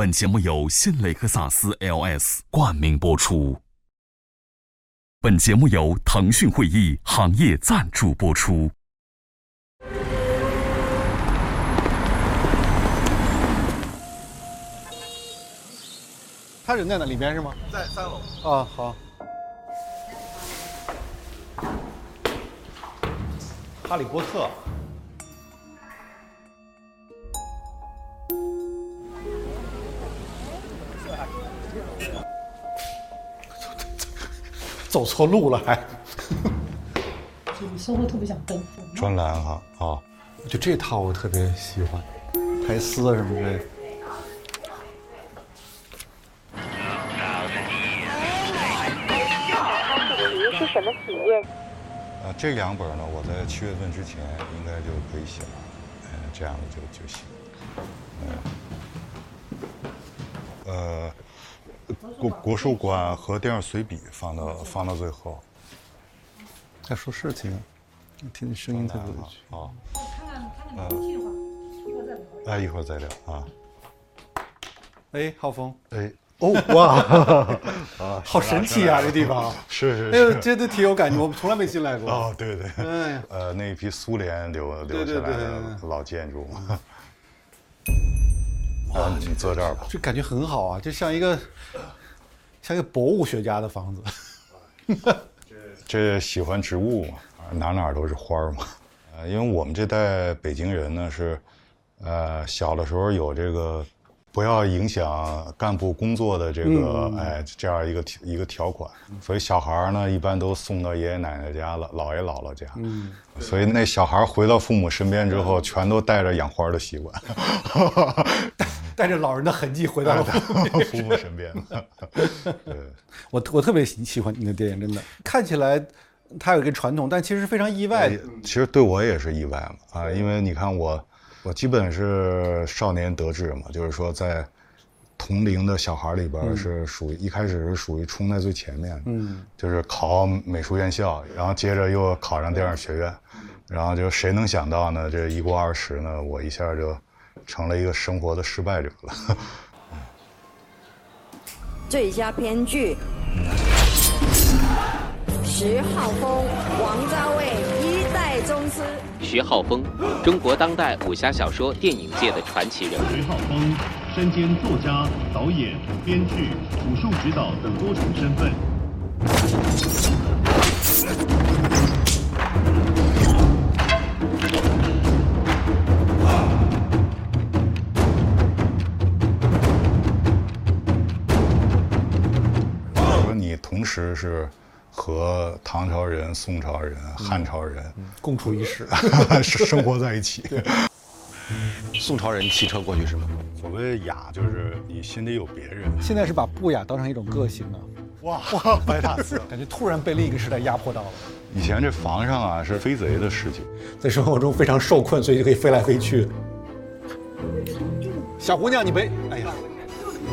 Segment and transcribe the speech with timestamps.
[0.00, 3.60] 本节目由新雷克萨斯 LS 冠名播出。
[5.20, 8.70] 本节目由腾讯会议行业赞助播出。
[16.64, 17.52] 他人在那里边是吗？
[17.70, 18.22] 在三楼。
[18.42, 18.96] 啊，好。
[23.86, 24.48] 哈利波特。
[34.90, 35.78] 走错路了还。
[37.60, 38.82] 有时候特别想奔赴。
[38.96, 39.96] 专栏哈啊，
[40.48, 42.02] 就这套我特别喜欢，
[42.66, 43.64] 苔丝啊什么之类的。
[50.58, 51.40] 是什么体验？
[52.24, 54.18] 呃，这两本呢，我在七月份之前
[54.58, 55.50] 应该就可以写完，
[56.12, 57.22] 呃，这样的就就行。
[58.26, 58.28] 嗯，
[60.66, 61.10] 呃，
[62.18, 65.38] 国国术馆和电影随笔放到放到最后。
[66.82, 67.56] 在说事情，
[68.32, 69.12] 听声音特别。
[69.50, 71.30] 好，看看看看你计划，
[71.86, 72.18] 一会儿再聊。
[72.46, 73.44] 哎，一会儿再聊啊。
[75.12, 76.96] 哎，浩峰，哎，哦哇，
[78.04, 79.52] 啊，好神奇啊，这地方。
[79.68, 80.40] 是是哎呦，是。
[80.40, 82.10] 真的挺有感觉，我们从来没进来过。
[82.10, 82.66] 哦，对对。
[82.76, 86.80] 哎呀，呃，那一批苏联留留下来的老建筑嘛。
[88.92, 89.86] 啊，你坐这儿吧。
[89.88, 91.38] 这感觉很好啊，就像一个
[92.70, 94.02] 像一个博物学家的房子。
[95.88, 97.14] 这喜欢植物嘛，
[97.50, 98.64] 哪哪都是花儿嘛。
[99.18, 101.36] 呃，因为我们这代北京人呢是，
[102.04, 103.84] 呃，小的时候有这个
[104.30, 108.88] 不要影响干部工作的这个，哎，这样一个条一个条款，
[109.20, 112.68] 所以小孩儿呢一般都送到爷爷奶奶家了，姥爷姥姥家。
[112.76, 113.10] 嗯，
[113.40, 117.20] 所以那小孩回到父母身边之后，全都带着养花的习惯，
[119.00, 121.50] 带着老人的痕迹回到了父母身边。
[122.66, 122.74] 对。
[123.30, 125.82] 我我特别喜喜欢你的电影，真的看起来
[126.38, 128.18] 它有一个传统，但其实是非常意外的。
[128.42, 129.58] 其实对我也是意外
[129.92, 131.02] 嘛啊，因为你看我，
[131.42, 134.46] 我基本是少年得志嘛，就是说在
[135.16, 143.14] 同龄的小孩里边是属于、一开始是属于冲在最前面的，嗯，就是考美术院校，然后接着又考上电影学院，
[143.68, 145.10] 然后就谁能想到呢？
[145.10, 146.96] 这一过二十呢，我一下就
[147.50, 149.12] 成了一个生活的失败者了。
[151.90, 152.96] 最佳编剧
[155.42, 156.46] 徐浩峰、
[156.80, 157.46] 王家卫
[157.82, 158.80] 一代宗师。
[159.20, 159.82] 徐浩峰，
[160.22, 163.04] 中国当代武侠小说电影界的传奇人物。
[163.12, 163.74] 徐浩峰
[164.14, 166.50] 身兼作家、导演、编剧、
[166.86, 168.52] 武术指导等多重身份。
[183.80, 184.46] 同时是
[184.90, 187.82] 和唐朝人、宋朝人、汉朝人
[188.20, 188.86] 共处一室。
[189.42, 190.44] 生活在一起。
[191.94, 193.26] 宋朝人骑车过去是吗？
[193.58, 195.90] 所谓雅，就是你心里有别人。
[195.98, 197.80] 现在是把不雅当成一种个性啊，
[198.20, 199.40] 哇哇，白大字。
[199.48, 201.08] 感觉突然被另一个时代压迫到了。
[201.54, 203.64] 以前这房上啊是飞贼的事情，
[203.98, 206.28] 在生活中非常受困，所以就可以飞来飞去。
[208.38, 209.46] 小姑娘，你别，哎呀，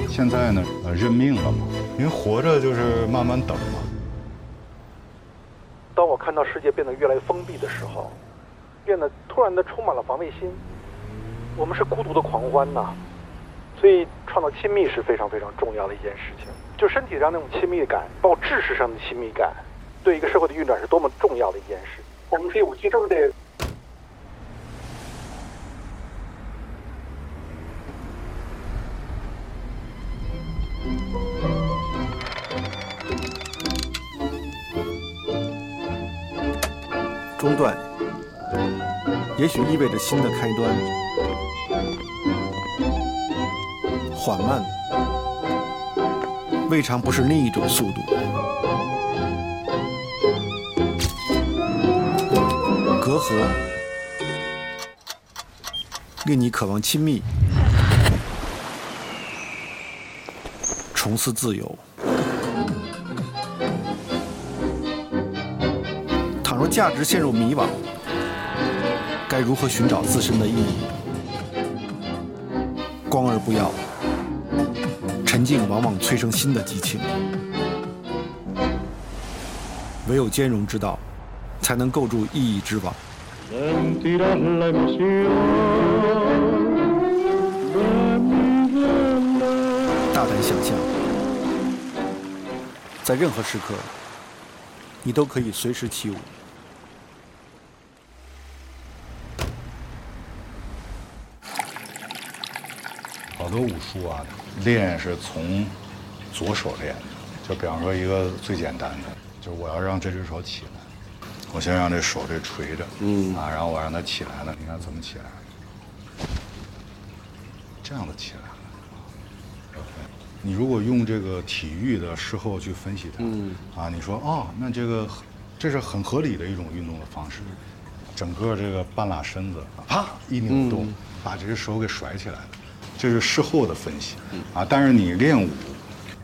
[0.09, 1.59] 现在呢呃认命了嘛，
[1.97, 3.79] 因为活着就是慢慢等嘛。
[5.95, 8.11] 当我看到世界变得越来越封闭的时候，
[8.85, 10.51] 变得突然的充满了防卫心。
[11.57, 12.93] 我们是孤独的狂欢呐，
[13.81, 16.47] 所以创造亲密是非常非常重要的一件事情。
[16.77, 19.51] 就身体上那种亲密感，包括知识上的亲密感，
[20.03, 22.03] 对一个社会的运转是多么重要的一件事。
[22.29, 23.31] 我们这武器都得。
[37.37, 37.77] 中断，
[39.37, 40.75] 也许意味着新的开端。
[44.15, 44.65] 缓慢，
[46.67, 48.01] 未尝不是另一种速度。
[52.99, 53.45] 隔阂，
[56.25, 57.21] 令你渴望亲密，
[60.95, 61.77] 重思自由。
[66.57, 67.67] 倘若价值陷入迷惘，
[69.29, 70.87] 该如何寻找自身的意义？
[73.07, 73.71] 光而不要，
[75.23, 76.99] 沉静往往催生新的激情。
[80.07, 80.97] 唯有兼容之道，
[81.61, 82.91] 才能构筑意义之网。
[90.11, 90.75] 大胆想象，
[93.03, 93.75] 在任何时刻，
[95.03, 96.15] 你都可以随时起舞。
[103.61, 104.25] 武术啊，
[104.63, 105.65] 练是从
[106.33, 107.01] 左手练的。
[107.47, 109.07] 就比方说一个最简单的，
[109.39, 114.55] 就是我要让这只手起来，我先让这手这垂着，嗯啊，然后我让它起来了。
[114.59, 115.23] 你看怎么起来？
[117.81, 118.47] 这样子起来了。
[120.41, 125.07] 你如果用这个体育的事后去分析它，嗯啊，你说哦，那这个
[125.57, 127.39] 这是很合理的一种运动的方式，
[128.15, 130.93] 整个这个半拉身子，啪一扭动，
[131.23, 132.47] 把这只手给甩起来了。
[132.97, 134.15] 这是事后的分析，
[134.53, 135.47] 啊，但是你练武，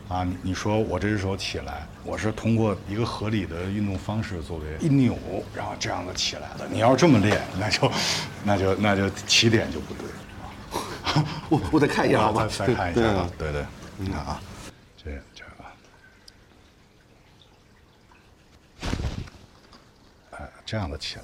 [0.08, 5.16] 啊，你说我这只手起来，我是通过一个合理的运动方式作为一扭，
[5.54, 6.66] 然后这样子起来的。
[6.70, 7.92] 你要这么练，那就，
[8.44, 10.04] 那就那就起点就不对。
[11.48, 12.48] 我我再看一下好吧？
[12.48, 13.64] 再看一下啊，对对，
[13.96, 14.40] 你看啊，
[14.96, 15.50] 这这个，
[20.32, 21.22] 哎，这样的起来。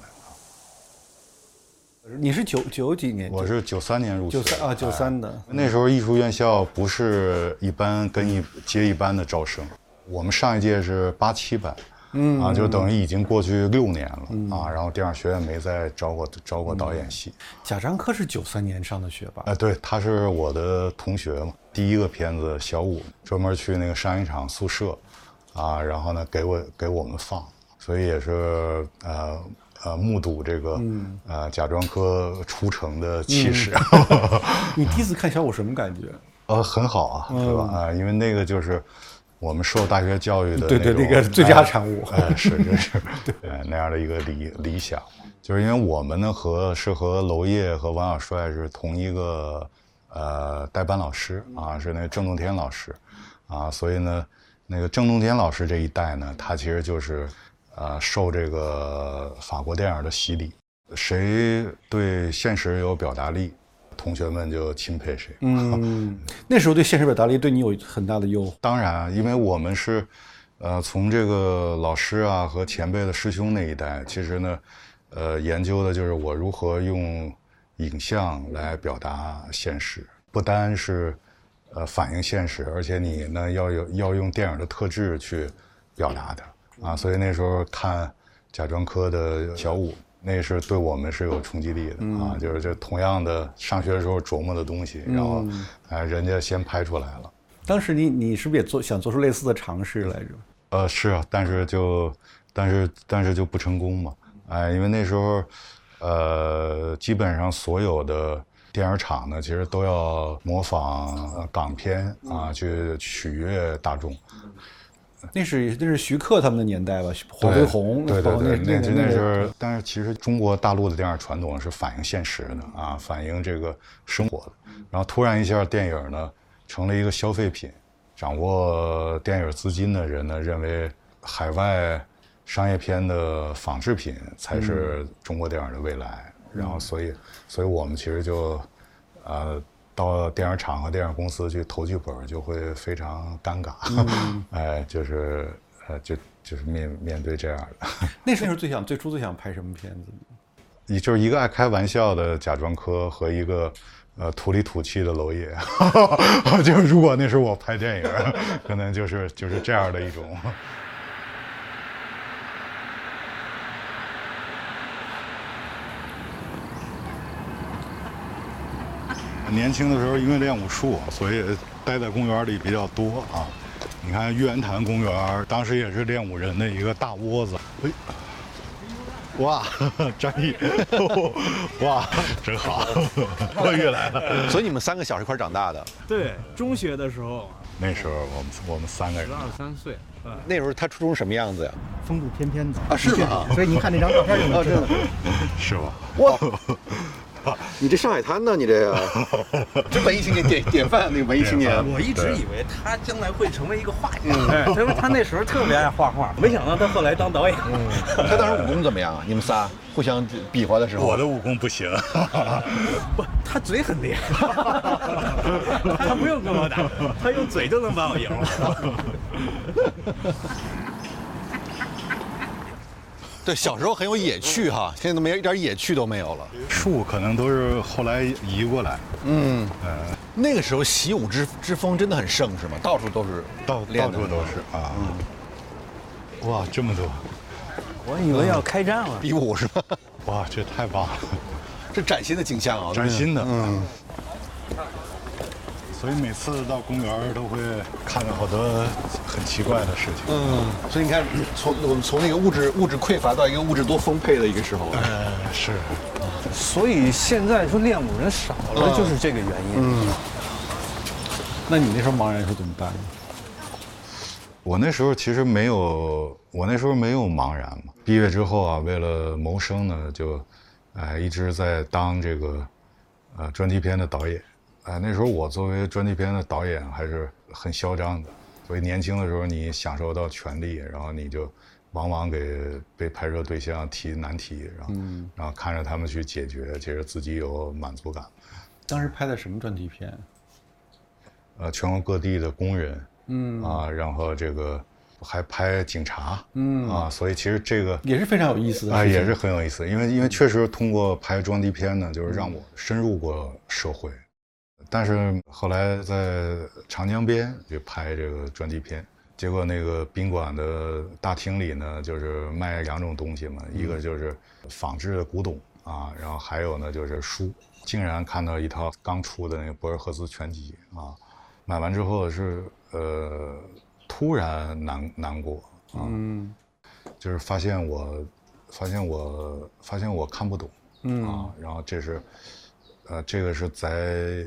[2.19, 3.31] 你是九九几年？
[3.31, 4.37] 我是九三年入学。
[4.37, 5.41] 九三啊，九三的。
[5.47, 9.65] 那时候艺术院校不是一般跟一接一般的招生，
[10.09, 11.73] 我们上一届是八七班，
[12.13, 14.69] 嗯啊，就等于已经过去六年了啊。
[14.69, 17.33] 然后电影学院没再招过招过导演系。
[17.63, 19.43] 贾樟柯是九三年上的学吧？
[19.45, 21.53] 哎，对，他是我的同学嘛。
[21.71, 24.97] 第一个片子小五专门去那个上影厂宿舍，
[25.53, 27.41] 啊，然后呢给我给我们放，
[27.79, 29.39] 所以也是呃。
[29.83, 30.79] 呃，目睹这个
[31.27, 33.73] 呃贾樟柯出城的气势。
[34.75, 36.01] 你第一次看小五什么感觉？
[36.45, 37.63] 呃，很好啊，对吧？
[37.73, 38.83] 啊，因为那个就是
[39.39, 42.05] 我们受大学教育的对对那个最佳产物。
[42.11, 43.33] 哎，是 是是，对
[43.65, 45.01] 那样的一个理理想，
[45.41, 49.67] 就是因为我们呢和是和娄烨和王小帅是同一个
[50.09, 52.93] 呃代班老师啊，是那郑洞天老师
[53.47, 54.25] 啊，所以呢，
[54.67, 57.27] 那个郑洞天老师这一代呢，他其实就是。
[57.75, 60.51] 呃，受这个法国电影的洗礼，
[60.93, 63.53] 谁对现实有表达力，
[63.95, 65.35] 同学们就钦佩谁。
[65.39, 68.53] 嗯， 那时候对现实表达力对你有很大的诱惑。
[68.59, 70.05] 当然，因为我们是，
[70.57, 74.59] 呃，从这个老师啊和前辈的师兄那一代，其实呢，
[75.11, 77.33] 呃，研究的就是我如何用
[77.77, 81.17] 影像来表达现实，不单是，
[81.73, 85.49] 呃，反映现实，而且你呢要有要用电影的特质去
[85.95, 86.43] 表达它。
[86.81, 88.11] 啊，所以那时候看
[88.51, 92.35] 贾樟柯的小五，那是对我们是有冲击力的啊。
[92.39, 95.45] 就是这同样的上学的时候琢磨的东西，然后
[95.89, 97.31] 哎，人家先拍出来了。
[97.65, 100.29] 当时你你是不是也做想做出类似的尝试来着？
[100.69, 102.11] 呃，是啊，但是就
[102.53, 104.13] 但是但是就不成功嘛。
[104.47, 105.43] 哎，因为那时候
[105.99, 108.43] 呃，基本上所有的
[108.73, 114.15] 电影厂呢，其实都要模仿港片啊，去取悦大众。
[115.33, 118.05] 那是那是徐克他们的年代吧，黄飞鸿。
[118.05, 119.49] 对对对，那那是。
[119.57, 123.75] 但是其实中国大陆的电影传统是反映现实的啊，反映这个
[124.05, 124.51] 生活的。
[124.89, 126.31] 然后突然一下，电影呢
[126.67, 127.71] 成了一个消费品，
[128.15, 130.91] 掌握电影资金的人呢认为
[131.21, 132.03] 海外
[132.45, 136.33] 商业片的仿制品才是中国电影的未来。
[136.53, 137.13] 然后所以，
[137.47, 138.61] 所以我们其实就，
[139.23, 139.61] 呃。
[139.95, 143.73] 到电影厂和电影公司去投剧本，就会非常尴尬。
[144.51, 145.49] 哎，就是
[145.87, 147.87] 呃，就就是面面对这样的。
[148.23, 150.11] 那时候最想最初最想拍什么片子？
[150.87, 153.71] 你就是一个爱开玩笑的贾樟柯和一个
[154.17, 155.47] 呃土里土气的娄烨。
[156.63, 158.09] 就如果那时候我拍电影，
[158.67, 160.37] 可能就是就是这样的一种。
[169.51, 171.43] 年轻的时候因为练武术，所以
[171.83, 173.45] 待在公园里比较多啊。
[174.03, 177.55] 你看玉渊潭公园，当时也是练武人的一个大窝子。
[177.83, 177.89] 哎，
[179.37, 179.63] 哇，
[180.17, 180.55] 张毅，
[181.85, 182.07] 哇，
[182.43, 182.87] 真好，
[183.61, 184.49] 我也来了。
[184.49, 185.85] 所以你们三个小一块长大的？
[186.07, 187.49] 对，中学的时候。
[187.79, 189.97] 那时候我们我们三个人，十二三岁。
[190.45, 191.71] 那时候他初中什么样子呀？
[192.07, 193.47] 风度翩翩的啊，是吗？
[193.53, 194.81] 所以您看那张照片就能知道。
[195.59, 195.93] 是吧？
[196.17, 196.37] 哇。
[197.79, 198.55] 你这上海滩呢？
[198.55, 198.97] 你这个，
[199.89, 201.75] 这文艺青年典典范，那个文艺青年。
[201.93, 204.29] 我一直以为他将来会成为一个画家，
[204.79, 206.33] 因为他那时候特别爱画画。
[206.41, 207.57] 没想到他后来当导演。
[208.15, 209.23] 他当时武功怎么样啊？
[209.25, 211.05] 你们仨互相比划的时候。
[211.05, 211.89] 我的武功不行。
[213.17, 214.21] 不，他嘴很厉害。
[215.97, 216.77] 他不用跟我打，
[217.23, 218.47] 他用嘴就能把我赢了。
[223.43, 226.47] 对，小时候很有野趣哈，现在都没有一点野趣都没有了。
[226.69, 228.99] 树可能都是后来移过来。
[229.25, 229.89] 嗯，呃。
[230.35, 232.77] 那个时候习武之之风真的很盛，是吗？
[232.81, 234.91] 到处都是，到到处都是啊。
[236.43, 237.05] 哇，这么多！
[238.05, 239.81] 我以为要开战了，比武是吧？
[240.25, 241.09] 哇，这太棒了！
[241.93, 243.81] 这崭新的景象啊，崭新的，嗯。
[246.01, 247.59] 所以每次到公园都会
[248.03, 248.83] 看到好多
[249.27, 250.25] 很奇怪的事情。
[250.29, 251.23] 嗯，所以你看，
[251.55, 254.87] 从我们从那个物质物质匮乏到一个物质多丰沛的一个时候。
[254.93, 255.73] 呃，是。
[256.51, 259.75] 所以现在说练武人少了，就是这个原因。
[259.75, 260.07] 嗯。
[261.69, 262.91] 那你那时候茫然时候怎么办？
[264.63, 267.93] 我那时候其实没有，我那时候没有茫然嘛。
[268.03, 270.43] 毕业之后啊，为了谋生呢，就，
[270.93, 272.67] 哎，一直在当这个，
[273.37, 274.41] 呃，专题片的导演。
[274.91, 278.29] 哎，那时候我作为专题片的导演还是很嚣张的，
[278.67, 281.49] 所以年轻的时候你享受到权力，然后你就
[281.93, 288.25] 往往给被拍摄对象提难题，然后、嗯然后看着他们去解决，其实自己有满足感。
[288.85, 290.13] 当时拍的什么专题片？
[291.57, 294.83] 呃，全国各地的工人，嗯啊，然后这个
[295.21, 304.11] 还拍警察，嗯啊，所以其实这个也是非常有意思的啊，也是很有意思，因为因为确实通过拍专题片呢，就是让我深入过社会。
[304.91, 306.57] 但是后来在
[306.89, 309.07] 长江边去拍这个专题片，
[309.37, 314.35] 结果那个宾馆的大厅里呢，就是卖两种东西嘛，一个就是
[314.69, 317.53] 仿制的古董啊，然后还有呢就是书，
[317.85, 321.15] 竟然看到一套刚出的那个博尔赫斯全集啊，
[321.63, 323.57] 买完之后是呃
[324.09, 326.53] 突然难难过啊，嗯。
[327.17, 328.25] 就是发现我
[328.69, 330.69] 发现我发现我看不懂
[331.03, 331.23] 嗯。
[331.25, 332.21] 啊，然后这是
[333.07, 334.45] 呃这个是在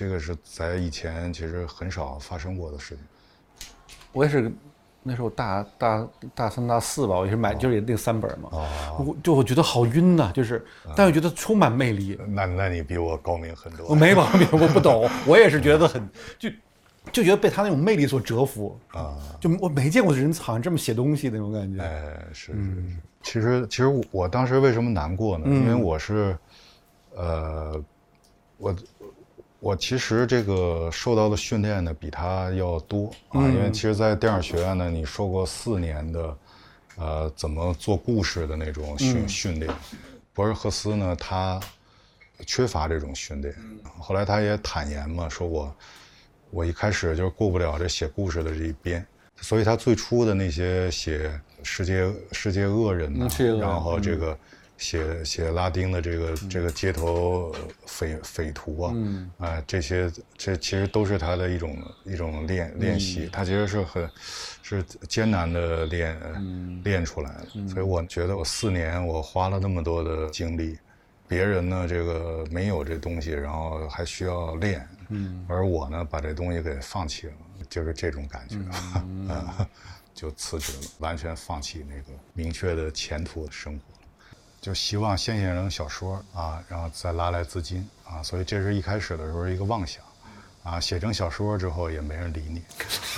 [0.00, 3.04] 这个是在以前其实很少发生过的事情。
[4.12, 4.50] 我也是，
[5.02, 8.48] 那时候大大大三大四吧，我也是买，就是那三本嘛。
[8.98, 10.64] 我就我觉得好晕呐、就是，
[10.96, 12.18] 但我觉得充满魅力。
[12.28, 13.86] 那那你比我高明很多。
[13.88, 16.48] 我没毛病，我不懂， 我也是觉得很就
[17.12, 19.18] 就觉得被他那种魅力所折服啊！
[19.38, 21.82] 就我没见过人好像这么写东西那种感觉。
[21.82, 22.96] 哎，是是是。
[23.22, 25.44] 其实其实我当时为什么难过呢？
[25.46, 26.34] 因为嗯我是，
[27.14, 27.84] 呃，
[28.56, 28.74] 我
[29.60, 33.54] 我其实这个受到的训练呢比他要多啊，嗯。
[33.54, 36.38] 因为其实，在电影学院呢，你受过四年的，
[36.96, 39.28] 呃，怎么做故事的那种训、嗯。
[39.28, 39.70] 训练。
[40.32, 41.60] 博尔赫斯呢，他
[42.46, 43.54] 缺乏这种训练，
[43.98, 45.76] 后来他也坦言嘛，说我
[46.50, 49.06] 我一开始就是过不了这写故事的这一边，
[49.42, 54.38] 所以他最初的那些写世界世界恶人呐、嗯世界恶人然后这个
[54.80, 57.54] 写写拉丁的这个这个街头
[57.86, 59.30] 匪匪徒啊，嗯。
[59.38, 64.10] 啊、这些这其实都是他的一种一种练练习，他其实是很
[64.62, 66.18] 是艰难的练、
[66.82, 70.78] 练出来的，所以我觉得我四年我花了那么多的精力，
[71.28, 77.32] 别人呢这个没有这东西，然后还需要练，嗯而我呢把这东西给放弃了，
[77.68, 78.56] 就是这种感觉，
[79.30, 79.68] 啊，
[80.14, 83.82] 就辞职了，完全放弃那个明确的前途的生活。
[84.60, 90.02] 就希望先写成小说啊，然后再拉来资金啊，所以这是一开始的时候一个妄想，
[90.62, 92.62] 啊，写成小说之后也没人理你，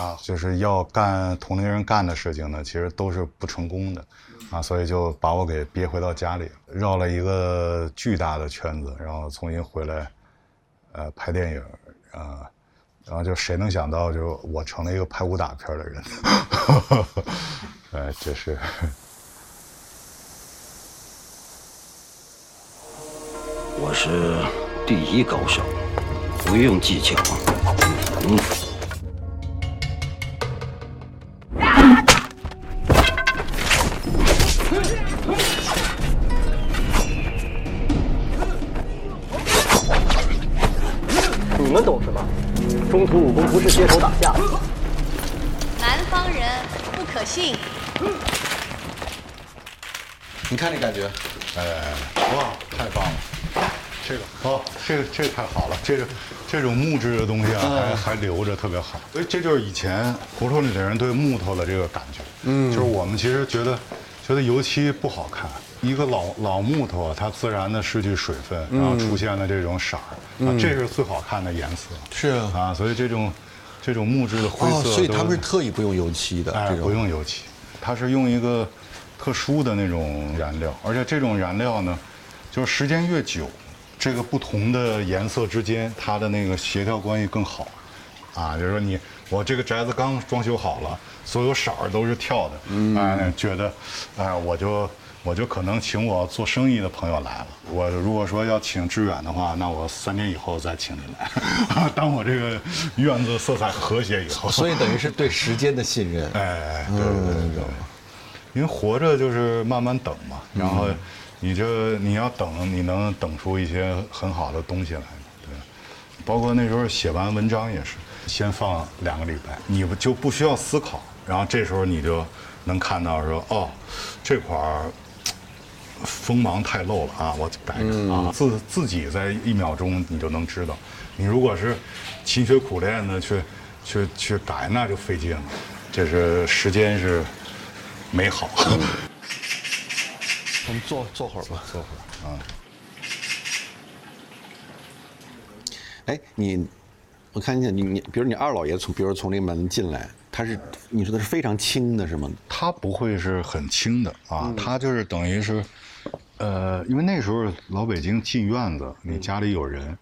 [0.00, 4.04] 啊， 就是要干同龄人干的事情呢，其实都是不成功的，
[4.52, 10.08] 啊，所以就把我给憋回到家里，绕了一个巨大的圈子，然后重新回来，
[10.92, 11.64] 呃，拍电影
[12.12, 12.48] 啊，
[13.04, 16.04] 然后就谁能想到，就我成了一个拍武打片的人，
[17.90, 18.56] 呃， 这是。
[23.84, 24.08] 我是
[24.86, 25.60] 第一高手，
[26.46, 27.16] 不用技巧，
[28.22, 28.68] 功夫。
[41.58, 42.24] 你们懂什么？
[42.88, 44.32] 中途武功不是街头打架。
[45.80, 46.48] 南方人
[46.92, 47.56] 不可信。
[50.48, 51.10] 你看这感觉，
[51.56, 51.64] 哎，
[52.36, 52.44] 哇，
[52.78, 53.10] 太棒了！
[54.06, 54.20] 这个。
[54.42, 56.06] 哦，这个这个太好了，这个
[56.50, 59.00] 这种木质的东西啊，还还留着特别好。
[59.12, 62.20] 所以这就是以前胡同里的人对木头的这个感觉。
[62.42, 62.70] 嗯。
[62.72, 63.78] 就是我们其实觉得
[64.26, 65.48] 觉得油漆不好看，
[65.80, 71.88] 一个老老木头啊，它自然的失去水分，然后嗯出现了这种色儿，啊嗯，这是最好看的颜色。
[72.12, 73.32] 是啊，啊，所以这种
[73.80, 77.42] 这种木质的灰哦，色，所以他们是特意不用油漆的，哎，不用油漆，
[77.80, 78.68] 它是用一个
[79.18, 81.98] 特殊的那种燃料，而且这种燃料呢，
[82.50, 83.48] 就是时间越久，
[84.02, 87.68] 这个不同的颜色之间，它的那个协调关系更好。
[88.34, 88.98] 啊，就是说你
[89.30, 93.72] 我这个宅子刚装修好了，所有色儿都是跳的，嗯，哎，觉得，
[94.18, 94.90] 哎，我就
[95.22, 97.46] 我就可能请我做生意的朋友来了。
[97.70, 102.60] 我如果说要请志远的话，那我三年以后再请你来， 当我这个
[102.96, 104.50] 院子色彩和谐以后。
[104.50, 106.28] 所以等于是对时间的信任。
[106.32, 107.64] 哎，对对对对。
[108.54, 110.88] 因为活着就是慢慢等嘛，然后
[111.44, 115.00] 你这你要等，你能等出一些很好的东西来。
[115.42, 115.52] 对，
[116.24, 117.96] 包括那时候写完文章也是，
[118.28, 122.24] 先放两个礼拜，你就不需要思考，然后这时候你就
[122.62, 123.68] 能看到说，哦，
[124.22, 124.84] 这块儿
[126.04, 130.78] 锋芒太露了啊，我改改啊，自自己在一秒钟你就能知道。
[131.16, 131.76] 你如果是
[132.24, 133.42] 勤学苦练的去
[133.84, 135.42] 去去改，那就费劲了。
[135.90, 137.24] 这是时间是。
[138.14, 138.46] 美好，
[140.68, 142.38] 我们坐坐会儿吧，坐会儿啊。
[146.06, 146.66] 哎，你，
[147.32, 152.30] 我看见你，你比如你二老爷从，比如从这门进来，他是你说的是非常轻的，是吗？
[152.48, 155.64] 他不会是很轻的啊，他就是等于是，
[156.38, 159.98] 呃，因为那时候老北京进院子，你家里有人，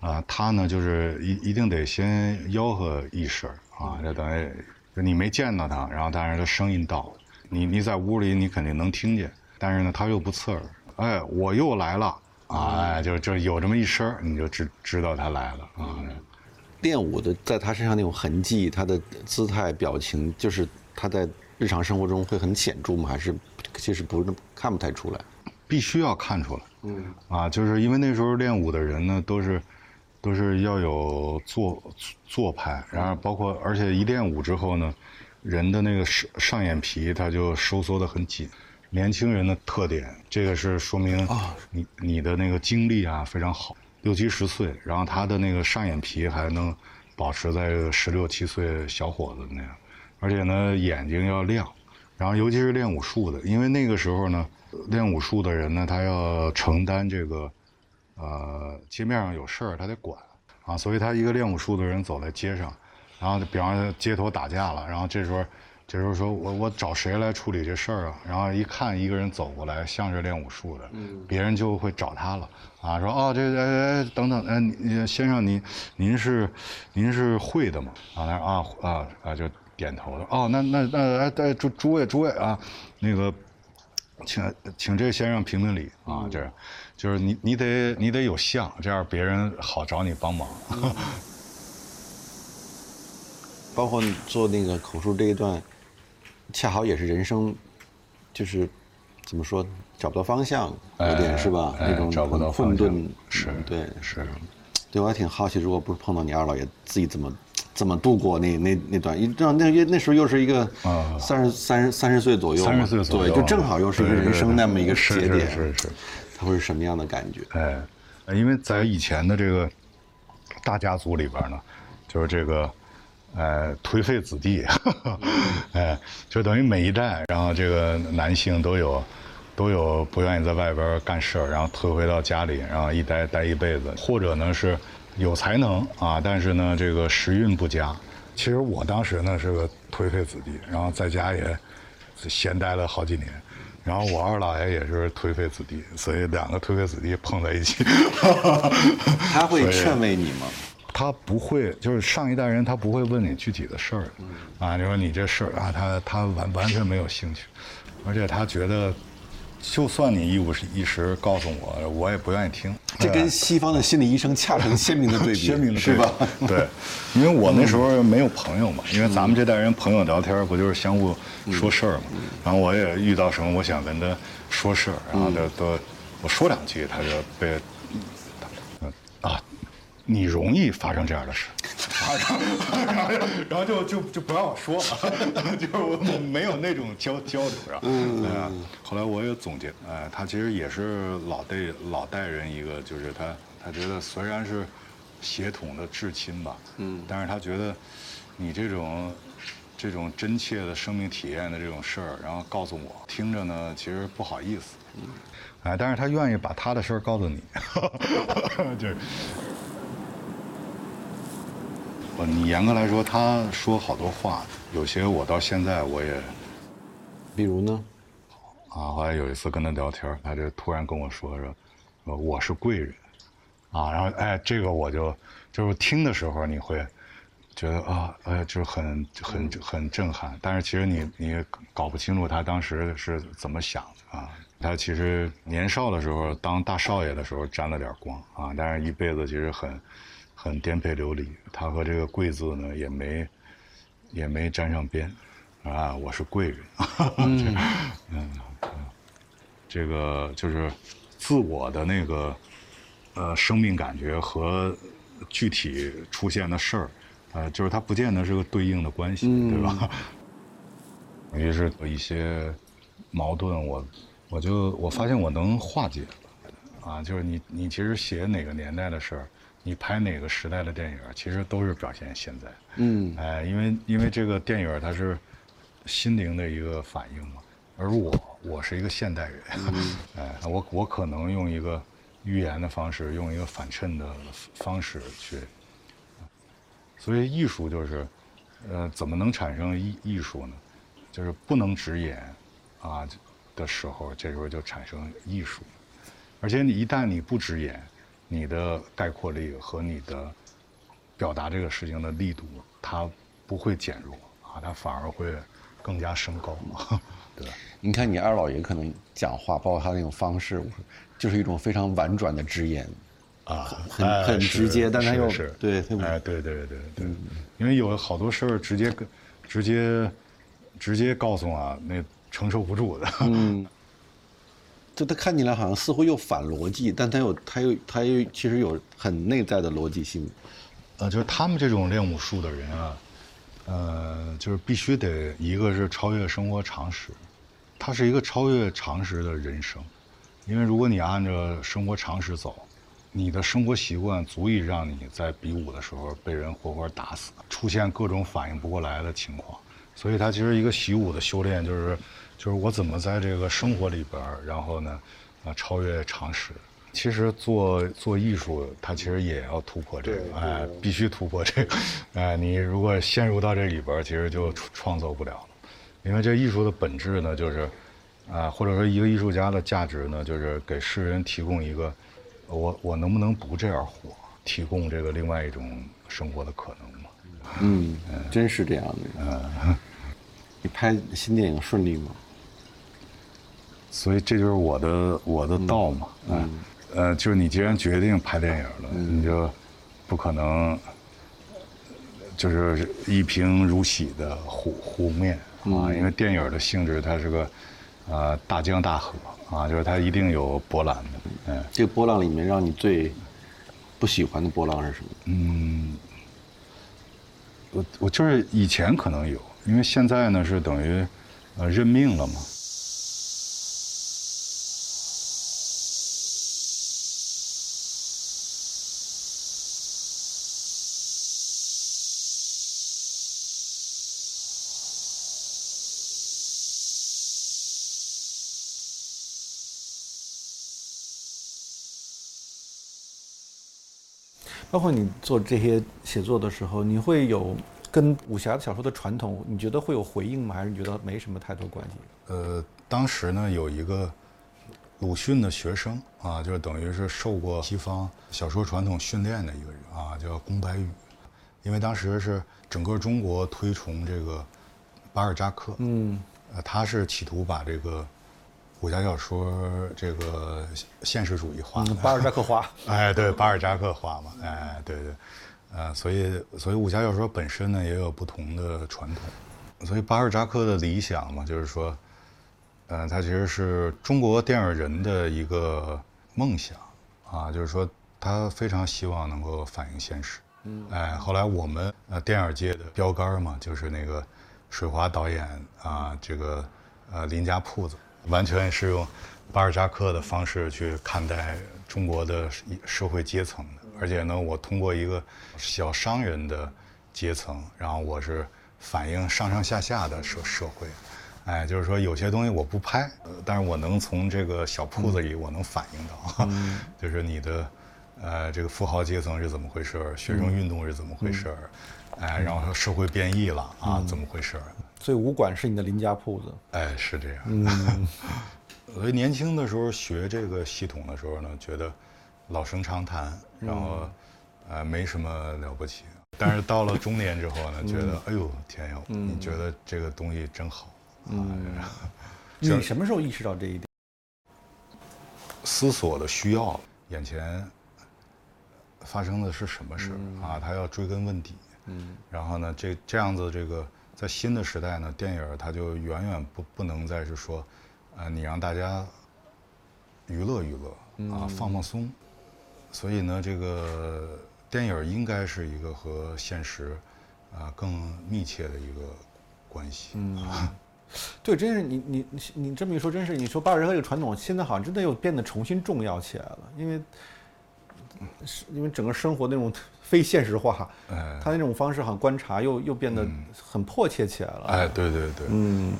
[0.00, 4.50] 啊，他呢就是一一定得先吆喝一声啊，就等于
[4.94, 7.10] 你没见到他，然后但是他声音到。
[7.48, 9.30] 你你在屋里，你肯定能听见，
[9.62, 10.60] 但是呢，他又不刺耳。
[10.96, 16.02] 哎，我又来了，哎，就就有这么一声，你就知知道他来了啊。
[16.80, 21.28] 练武的，在他身上那种痕迹，他的姿态、表情，就是他在
[21.58, 23.08] 日常生活中会很显著吗？
[23.08, 23.32] 还是
[23.76, 25.20] 其实不是看不太出来？
[25.68, 26.62] 必须要看出来。
[26.82, 27.04] 嗯。
[27.28, 29.62] 啊，就是因为那时候练武的人呢，都是
[30.20, 31.80] 都是要有做
[32.26, 34.92] 做派，然后包括而且一练武之后呢。
[35.44, 38.48] 人的那个上上眼皮，它就收缩的很紧。
[38.94, 41.26] 年轻人的特点，这个是说明
[41.70, 46.76] 你你的那个精力啊非常好，六七十岁，然后他的那个上眼皮还能
[47.16, 49.74] 保持在十六七岁小伙子那样，
[50.20, 51.66] 而且呢眼睛要亮，
[52.18, 54.46] 然后尤其是练武术的，因为那个时候呢
[54.88, 57.50] 练武术的人呢他要承担这个，
[58.16, 60.18] 呃街面上有事儿他得管。
[60.66, 62.72] 啊，所以他一个练武术的人走在街上。
[63.18, 65.44] 然后，比方说街头打架了，然后这时候，
[65.92, 68.14] 这时候说我我找谁来处理这事儿啊？
[68.26, 70.90] 然后一看一个人走过来，像是练武术的，
[71.28, 72.48] 别人就会找他了
[72.80, 75.62] 啊，说哦这哎哎等等哎先生您
[75.96, 76.48] 您是
[76.94, 77.92] 您是会的吗？
[78.14, 82.58] 啊他说啊啊啊就点头了哦那那那哎哎诸诸位诸位啊
[82.98, 83.30] 那个
[84.24, 86.50] 请请这先生评评理啊这样
[86.96, 90.48] 就是你你得你得有相，这样别人好找你帮忙。
[93.74, 95.60] 包括做那个口述这一段，
[96.52, 97.54] 恰好也是人生，
[98.32, 98.68] 就是
[99.24, 99.66] 怎么说
[99.98, 101.74] 找不到方向，有点是吧？
[101.80, 104.26] 那种找不到混沌，是对是。
[104.90, 107.32] 对我还挺好奇，如果不是碰到你二老爷，自己怎么
[107.72, 109.18] 怎么度过那那那段？
[109.18, 110.70] 一那那那时候又是一个
[111.18, 115.88] 三十三十三十岁左右，三十岁左右，对，就正好又是一个人生那么一个节点，是是，
[116.36, 117.40] 他会是什么样的感觉？
[118.26, 119.70] 哎，因为在以前的这个
[120.62, 121.58] 大家族里边呢，
[122.06, 122.70] 就是这个。
[123.34, 124.62] 呃，颓废子弟，
[125.72, 129.02] 哎， 就等于每一代，然后这个男性都有，
[129.56, 134.78] 都有不愿意在外边干事儿，然后退回到家里，然后一待待一辈子，或者呢是
[135.16, 137.96] 有才能啊，但是呢这个时运不佳。
[138.34, 141.56] 其实我当时呢是个颓废子弟，然后在家也
[142.28, 143.28] 闲待了好几年，
[143.82, 147.82] 然后我二老爷也是颓废子弟，所以两个颓废子弟碰在一起，
[149.32, 150.46] 他会劝慰你吗？
[150.92, 154.04] 他不会，就是上一代人，他不会问你具体的事儿，
[154.58, 157.42] 啊，你说你这事儿啊，他他完完全没有兴趣，
[158.06, 158.92] 而且他觉得，
[159.60, 162.74] 就算你一五一十告诉我，我也不愿意听。
[162.98, 166.12] 这跟西方的心理医生恰成鲜明的对比，鲜明的是吧？
[166.46, 166.66] 对，
[167.14, 171.16] 因为我那时候没有朋友嘛，因为咱们这代人朋友聊天不就是相互
[171.50, 172.02] 说事儿嘛，
[172.44, 174.14] 然后我也遇到什么，我想跟他
[174.50, 175.78] 说事儿，然后都都
[176.20, 177.60] 我说两句，他就被，啊。
[180.04, 181.46] 你容易发生这样的事，
[182.86, 183.10] 然后
[183.48, 187.78] 然后就就就不让我说了， 就没有那种交交流，是吧？
[187.82, 188.64] 嗯。
[188.82, 191.56] 后来我也总结，哎，他其实也是老代
[191.90, 193.34] 老代人一个，就是他
[193.64, 194.66] 他觉得虽然是
[195.20, 197.74] 血统的至亲吧，嗯，但是他觉得
[198.36, 199.14] 你这种
[199.78, 205.02] 这种真切的生命体验的这种事儿，然后告诉我，听着呢，其实不好意思，嗯，
[205.62, 207.40] 哎，但是他愿意把他的事儿告诉你，
[208.76, 208.96] 就是。
[212.18, 216.20] 你严格来说，他说好多话，有些我到现在我也，
[217.34, 217.84] 比如呢，
[218.68, 222.94] 啊，后来有一次跟他聊天，他就突然跟我说说，我是贵人，
[223.72, 225.14] 啊，然后哎，这个我就
[225.50, 226.86] 就是听的时候你会
[227.56, 231.44] 觉得啊，哎，就是很很很震撼，但是其实你你
[231.74, 234.28] 搞不清楚他当时是怎么想的啊。
[234.60, 239.80] 他其实年少的时候当大少爷的时候沾了点光啊，但是一辈子其实很
[240.42, 241.28] 很颠沛流离。
[241.52, 243.28] 他和这个贵字呢也没
[244.10, 245.08] 也没沾上边
[245.62, 246.58] 啊，我是贵人。
[247.18, 247.56] 嗯
[248.10, 248.30] 嗯，
[249.68, 250.68] 这个就是
[251.16, 252.36] 自我的那个
[253.14, 254.76] 呃生命感觉和
[255.28, 256.90] 具体出现的事儿，
[257.34, 259.88] 呃，就是它不见得是个对应的关系，对吧？
[261.34, 262.52] 于是有一些
[263.12, 263.86] 矛盾，我
[264.28, 269.28] 我就我发现我能化解了，啊，就是你你其实写哪个年代的事儿，
[269.62, 272.48] 你拍哪个时代的电影，其实都是表现现在。
[272.76, 275.18] 嗯，哎，因为因为这个电影它是
[275.86, 277.42] 心灵的一个反应嘛，
[277.76, 279.42] 而我我是一个现代人，
[280.18, 281.82] 哎，我我可能用一个
[282.24, 284.06] 寓言的方式，用一个反衬的
[284.54, 285.38] 方式去，
[286.98, 288.06] 所以艺术就是，
[288.70, 290.54] 呃，怎么能产生艺艺术呢？
[291.12, 292.34] 就是不能直言，
[292.80, 293.06] 啊
[293.54, 295.62] 的时候，这时候就产生艺术。
[296.40, 297.80] 而且你一旦你不直言，
[298.32, 300.32] 你的概括力和你的
[301.18, 302.44] 表达这个事情的力度，
[302.80, 303.06] 它
[303.46, 305.34] 不会减弱啊，它反而会
[305.82, 307.00] 更加升高嘛。
[307.36, 307.46] 对，
[307.80, 310.62] 你看你二老爷可能讲话，包括他那种方式，
[311.18, 312.88] 就是一种非常婉转的直言，
[313.44, 317.06] 啊，很很直接，但他又是对，哎，对对对对，
[317.58, 319.06] 因为有好多事儿直接跟
[319.46, 320.10] 直接。
[320.80, 323.06] 直接告诉我，那承受不住的。
[323.20, 323.64] 嗯，
[324.94, 330.28] 就他看起来好像似乎又反逻辑，但他有他又他又其实有很内在的逻辑性。
[330.98, 332.96] 呃，就是他们这种练武术的人啊，
[333.66, 337.08] 呃，就是必须得一个是超越生活常识，
[337.78, 339.82] 他是一个超越常识的人生。
[340.46, 342.54] 因为如果你按照生活常识走，
[343.12, 349.58] 你的生活习惯足以让你在比武的时候被人活活打死，出现各种反应不过来的情况。
[349.94, 351.96] 所以，他其实一个习武的修炼，就是，
[352.38, 355.00] 就是我怎么在这个生活里边然后呢，
[355.44, 356.52] 啊，超越常识。
[356.92, 361.76] 其实做做艺术，它其实也要突破这个，哎，必须突破这个，
[362.14, 365.46] 哎，你如果陷入到这里边其实就创造不了了。
[366.04, 367.68] 因为这艺术的本质呢，就是，
[368.30, 371.94] 啊，或者说一个艺术家的价值呢，就是给世人提供一个，
[372.48, 374.10] 我我能不能不这样活，
[374.44, 377.01] 提供这个另外一种生活的可能嘛。
[377.60, 377.96] 嗯，
[378.30, 378.94] 真是这样的。
[379.20, 379.76] 嗯，
[380.62, 382.10] 你拍新电影顺利吗？
[383.90, 386.08] 所以这就是我的我的道嘛。
[386.28, 386.50] 嗯，
[386.94, 389.50] 呃，就是你既然决定拍电影了，你就
[390.06, 390.78] 不可能
[392.36, 397.50] 就是一贫如洗的湖湖面啊，因为电影的性质它是个
[398.08, 399.14] 呃大江大河
[399.50, 401.10] 啊，就是它一定有波澜的。
[401.48, 403.12] 嗯，这个波浪里面让你最
[403.98, 405.10] 不喜欢的波浪是什么？
[405.26, 405.96] 嗯。
[407.72, 411.06] 我我就是以前可能有，因为现在呢是等于，
[411.56, 412.34] 呃，认命了嘛。
[434.72, 437.54] 包括你做这些写作的时候，你会有
[437.90, 440.54] 跟武侠小说的传统，你觉得会有回应吗？
[440.54, 441.96] 还是你觉得没什么太多关系？
[442.28, 444.10] 呃，当时呢有一个
[445.00, 450.88] 鲁迅的学生啊，就是等于是受过西方小说传统训练的一个人啊，叫宫白羽。
[451.64, 454.42] 因为当时是整个中国推崇这个
[455.12, 456.18] 巴尔扎克，嗯，
[456.54, 458.06] 呃，他是企图把这个。
[458.82, 460.66] 武侠小说这个
[461.04, 465.14] 现实主义化，巴尔扎克化， 哎，对，巴尔扎克化嘛，哎，对对，
[465.72, 471.96] 呃，所以所以武侠小说本身呢也有不同的传统，所以巴尔扎克的理想嘛，就是说，
[472.88, 476.00] 呃，他其实是中国电影人的一个
[476.34, 476.76] 梦想
[477.30, 484.26] 啊，就是说他非常希望能够反映现实，嗯，哎，后来我们呃电影界的标杆嘛，就是那个
[484.70, 485.46] 水华导演
[485.84, 486.68] 啊，这个
[487.12, 487.96] 呃林家铺子。
[488.28, 489.06] 完全是用
[489.52, 491.56] 巴尔扎克的方式去看待
[491.88, 492.48] 中国的
[492.84, 495.22] 社会阶层的，而且呢，我通过一个
[495.56, 496.72] 小商人的
[497.12, 498.46] 阶层，然后我是
[498.78, 500.86] 反映上上下下的社社会，
[501.44, 503.10] 哎，就是说有些东西我不拍，
[503.44, 506.48] 但是我能从这个小铺子里我能反映到，
[507.00, 507.70] 就是你的
[508.22, 511.70] 呃这个富豪阶层是怎么回事儿，学生运动是怎么回事儿，
[512.20, 514.58] 哎，然后社会变异了啊，怎么回事？
[515.02, 517.42] 所以武馆是你的邻家铺子，哎，是这样。
[517.46, 518.06] 嗯，
[518.94, 521.92] 所以年轻的时候学这个系统的时候呢，觉得
[522.46, 524.08] 老生常谈，然后
[524.68, 526.04] 呃没什么了不起。
[526.38, 530.88] 但是到了中年之后呢，觉得哎呦天哟，你觉得这个东西真好。
[531.26, 531.74] 嗯，
[532.60, 533.82] 你什么时候意识到这一点？
[535.64, 537.68] 思索的需要，眼前
[539.00, 540.60] 发生的是什么事啊？
[540.60, 541.56] 他要追根问底。
[541.86, 543.84] 嗯，然后呢，这这样子这个
[544.22, 547.66] 在新的时代呢，电影它就远远不不能再是说，
[548.16, 549.04] 呃，你让大家
[550.28, 552.08] 娱乐娱乐啊，放放松。
[552.92, 554.38] 所以呢，这个
[554.70, 556.96] 电影应该是一个和现实
[557.52, 559.00] 啊更密切的一个
[559.68, 560.10] 关系。
[560.14, 560.68] 嗯，
[561.42, 567.02] 对，真是你你你你这么一说，真是你说巴尔热河这个传统，现在好像真的又变得重新重要起来了，因为
[568.44, 573.26] 是因为整个生活那种非现实化，哎，他那种方式好像观察又又变得
[573.60, 574.64] 很迫切起来了。
[574.66, 575.92] 哎，对对对，嗯。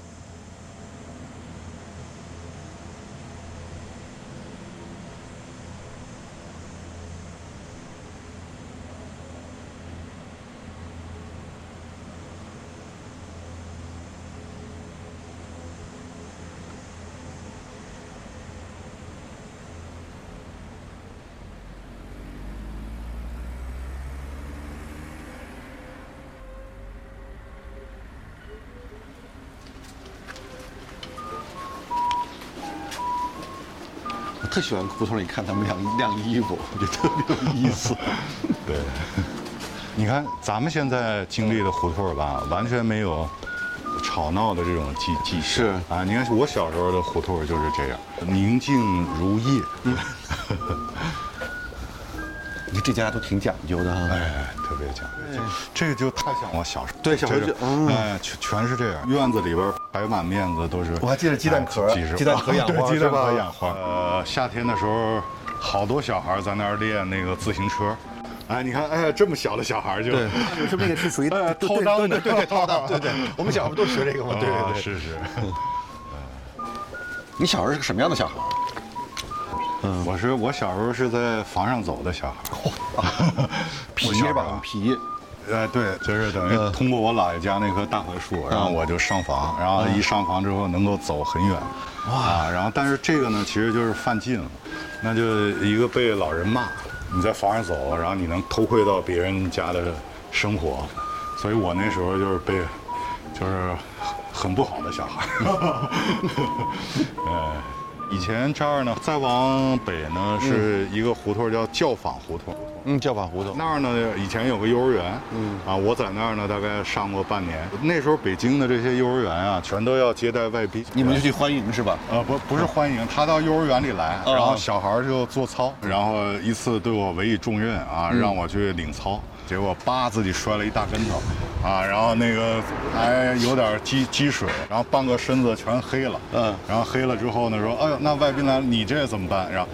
[34.52, 37.96] 特喜欢胡同里看他们晾晾衣服， 我觉得特别有意思。
[38.66, 38.76] 对，
[39.96, 43.26] 你看咱们现在经历的胡同吧，完全没有
[44.04, 46.04] 吵闹的这种迹迹是啊。
[46.04, 48.78] 你看我小时候的胡同就是这样，宁静
[49.18, 49.62] 如夜。
[52.83, 55.40] 这家都挺讲究的哈，哎，特别讲究。
[55.73, 59.09] 这个就太像我小时候，对，小时候，哎，全全是这样。
[59.09, 63.68] 院子里边摆满面子都是，我还记得鸡蛋壳， 鸡蛋壳养花，鸡蛋壳养花。
[63.68, 65.23] 呃，夏天的时候，
[65.61, 67.97] 好多小孩在那儿练那个自行车。
[68.49, 70.29] 哎，你看，哎，这么小的小孩就，对，
[70.68, 73.12] 是那个是属于掏裆的，对对掏裆，对对。
[73.37, 75.18] 我们小时候都学这个嘛，对对对，是是。
[77.38, 78.35] 你小时候是个什么样的小孩？
[79.85, 83.47] 嗯，我是我小时候是在房上走的小孩，
[83.97, 84.61] 皮是吧？
[84.62, 84.97] 皮，
[85.51, 91.57] 呃，对，就是等于通过我姥爷家那棵大槐树，然后我就上房，然后一上房之后能够走很远，
[92.09, 92.49] 哇！
[92.49, 94.47] 然后但是这个呢，其实就是犯禁了，
[95.03, 96.62] 那就一个被老人骂，
[97.12, 99.92] 你在房上走，然后你能偷窥到别人家的
[100.31, 100.87] 生活，
[101.37, 102.55] 所以我那时候就是被，
[103.35, 103.75] 就是
[104.33, 105.27] 很不好的小孩，
[107.27, 107.53] 哎。
[108.12, 112.55] 以前这儿呢，再往北呢是一个胡同，叫教坊胡同。
[112.85, 115.18] 嗯，教坊胡同那儿呢，以前有个幼儿园。
[115.35, 117.66] 嗯，啊，我在那儿呢，大概上过半年。
[117.81, 121.96] 那时候北京的这些幼儿园啊，全都要接待外宾，你们就去欢迎是吧？
[122.11, 129.18] 呃，不，不是欢迎，他到幼儿园里来，然后小孩就做操，然后一次对我委以重任啊，让我去领操。
[129.46, 131.22] 结果叭自己摔了一大跟头，
[131.68, 132.62] 啊，然后那个
[132.94, 139.52] 还有点积积水，然后半个身子全黑了，嗯，然后黑了之后呢，说，哎呦，那外宾来，你这怎么办？
[139.52, 139.68] 然后，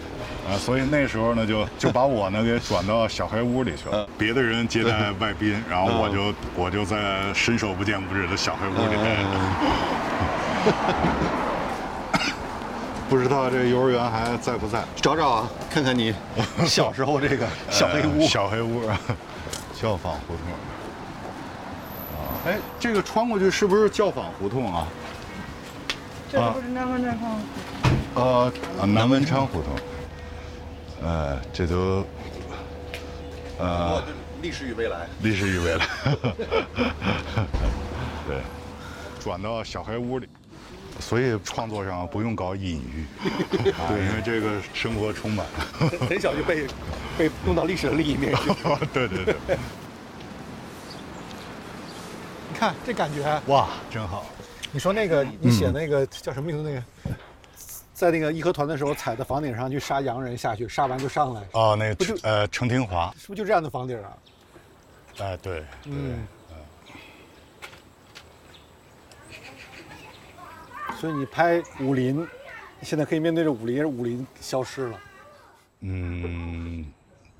[0.50, 9.16] 啊，所以那时候呢，就就把我呢给转到小黑屋里去了，别的人接待外宾，然后我就我就在伸手不见五指的小黑屋里面，
[13.09, 14.83] 不知道这幼儿园还在不在？
[14.96, 16.14] 找找啊，看看你
[16.66, 18.83] 小时候这个 小黑屋，小黑屋。
[19.80, 20.42] 教坊胡同，
[22.18, 24.88] 啊，哎，这个穿过去是不是教坊胡同啊？
[26.28, 27.26] 这不是南文昌胡
[28.12, 28.24] 同。
[28.24, 28.52] 呃，
[28.86, 29.72] 南文昌胡同。
[31.00, 32.04] 呃，这都，
[33.60, 34.02] 呃，
[34.42, 35.06] 历史与未来。
[35.22, 35.86] 历史与未来。
[38.26, 38.42] 对，
[39.20, 40.28] 转到小黑屋里，
[41.00, 43.06] 所以创作上不用搞隐喻，
[43.50, 43.62] 对，
[44.06, 45.88] 因为这个生活充满了。
[46.08, 46.66] 很小就被。
[47.18, 48.52] 被弄到历史的另一面 去。
[48.92, 49.34] 对对对，
[52.48, 54.24] 你看这感觉，哇，真好。
[54.70, 56.70] 你说那个，你写那个叫什么名字？
[56.70, 57.16] 那个，
[57.92, 61.42] 在那个义和团的时候，踩在房顶上去杀洋人下去，杀完就上来。
[61.54, 64.14] 哦，那个不就呃程廷华，是不是就这样的房顶啊？
[65.18, 66.24] 哎，对，嗯。
[70.98, 72.26] 所以你拍武林，
[72.82, 75.00] 现在可以面对着武林，武林消失了。
[75.80, 76.84] 嗯。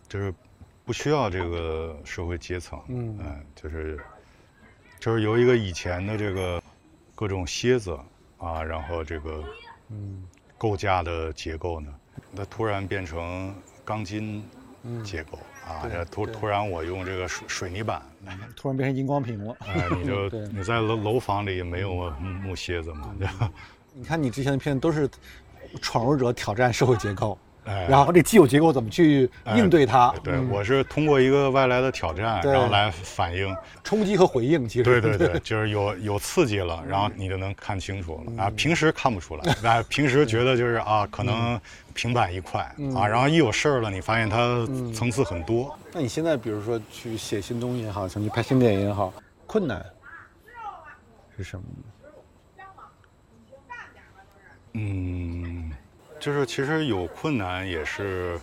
[0.09, 0.33] 就是
[0.87, 4.01] 不需要这个社会阶层，嗯，就是
[4.99, 6.63] 就是由一个以前的这个
[7.15, 7.95] 各种蝎子
[8.39, 9.45] 啊，然后这个
[9.91, 11.95] 嗯构架的结构呢，
[12.35, 14.43] 它突然变成钢筋
[15.05, 18.03] 结构啊，突突然我用这个水水泥板，
[18.57, 23.15] 突然变成荧光屏了，哎，你就 你在楼楼房里没有木木蝎子嘛？
[23.19, 23.51] 对吧？
[23.95, 25.09] 你看你之前的片子都是
[25.81, 27.37] 闯入者挑战社会结构。
[27.87, 30.11] 然后这既有结构怎么去应对它？
[30.25, 34.67] 对，我是通过一个外来的挑战，然后来反应、冲击和回应。
[34.67, 38.51] 其实对对对，就是有有刺激了，然后你就能看清楚了啊。
[38.57, 41.61] 平时看不出来，啊，平时觉得就是啊，可能
[41.99, 42.61] 平板一块
[42.95, 45.77] 啊，然后一有事儿了，你发现它层次很多。
[45.93, 49.13] 那你现在比如说去写新东西也好，想去拍新电影也好，
[49.49, 49.85] 困难
[51.37, 51.65] 是什么？
[54.75, 55.73] 嗯。
[56.21, 58.39] 就是其实有困难也是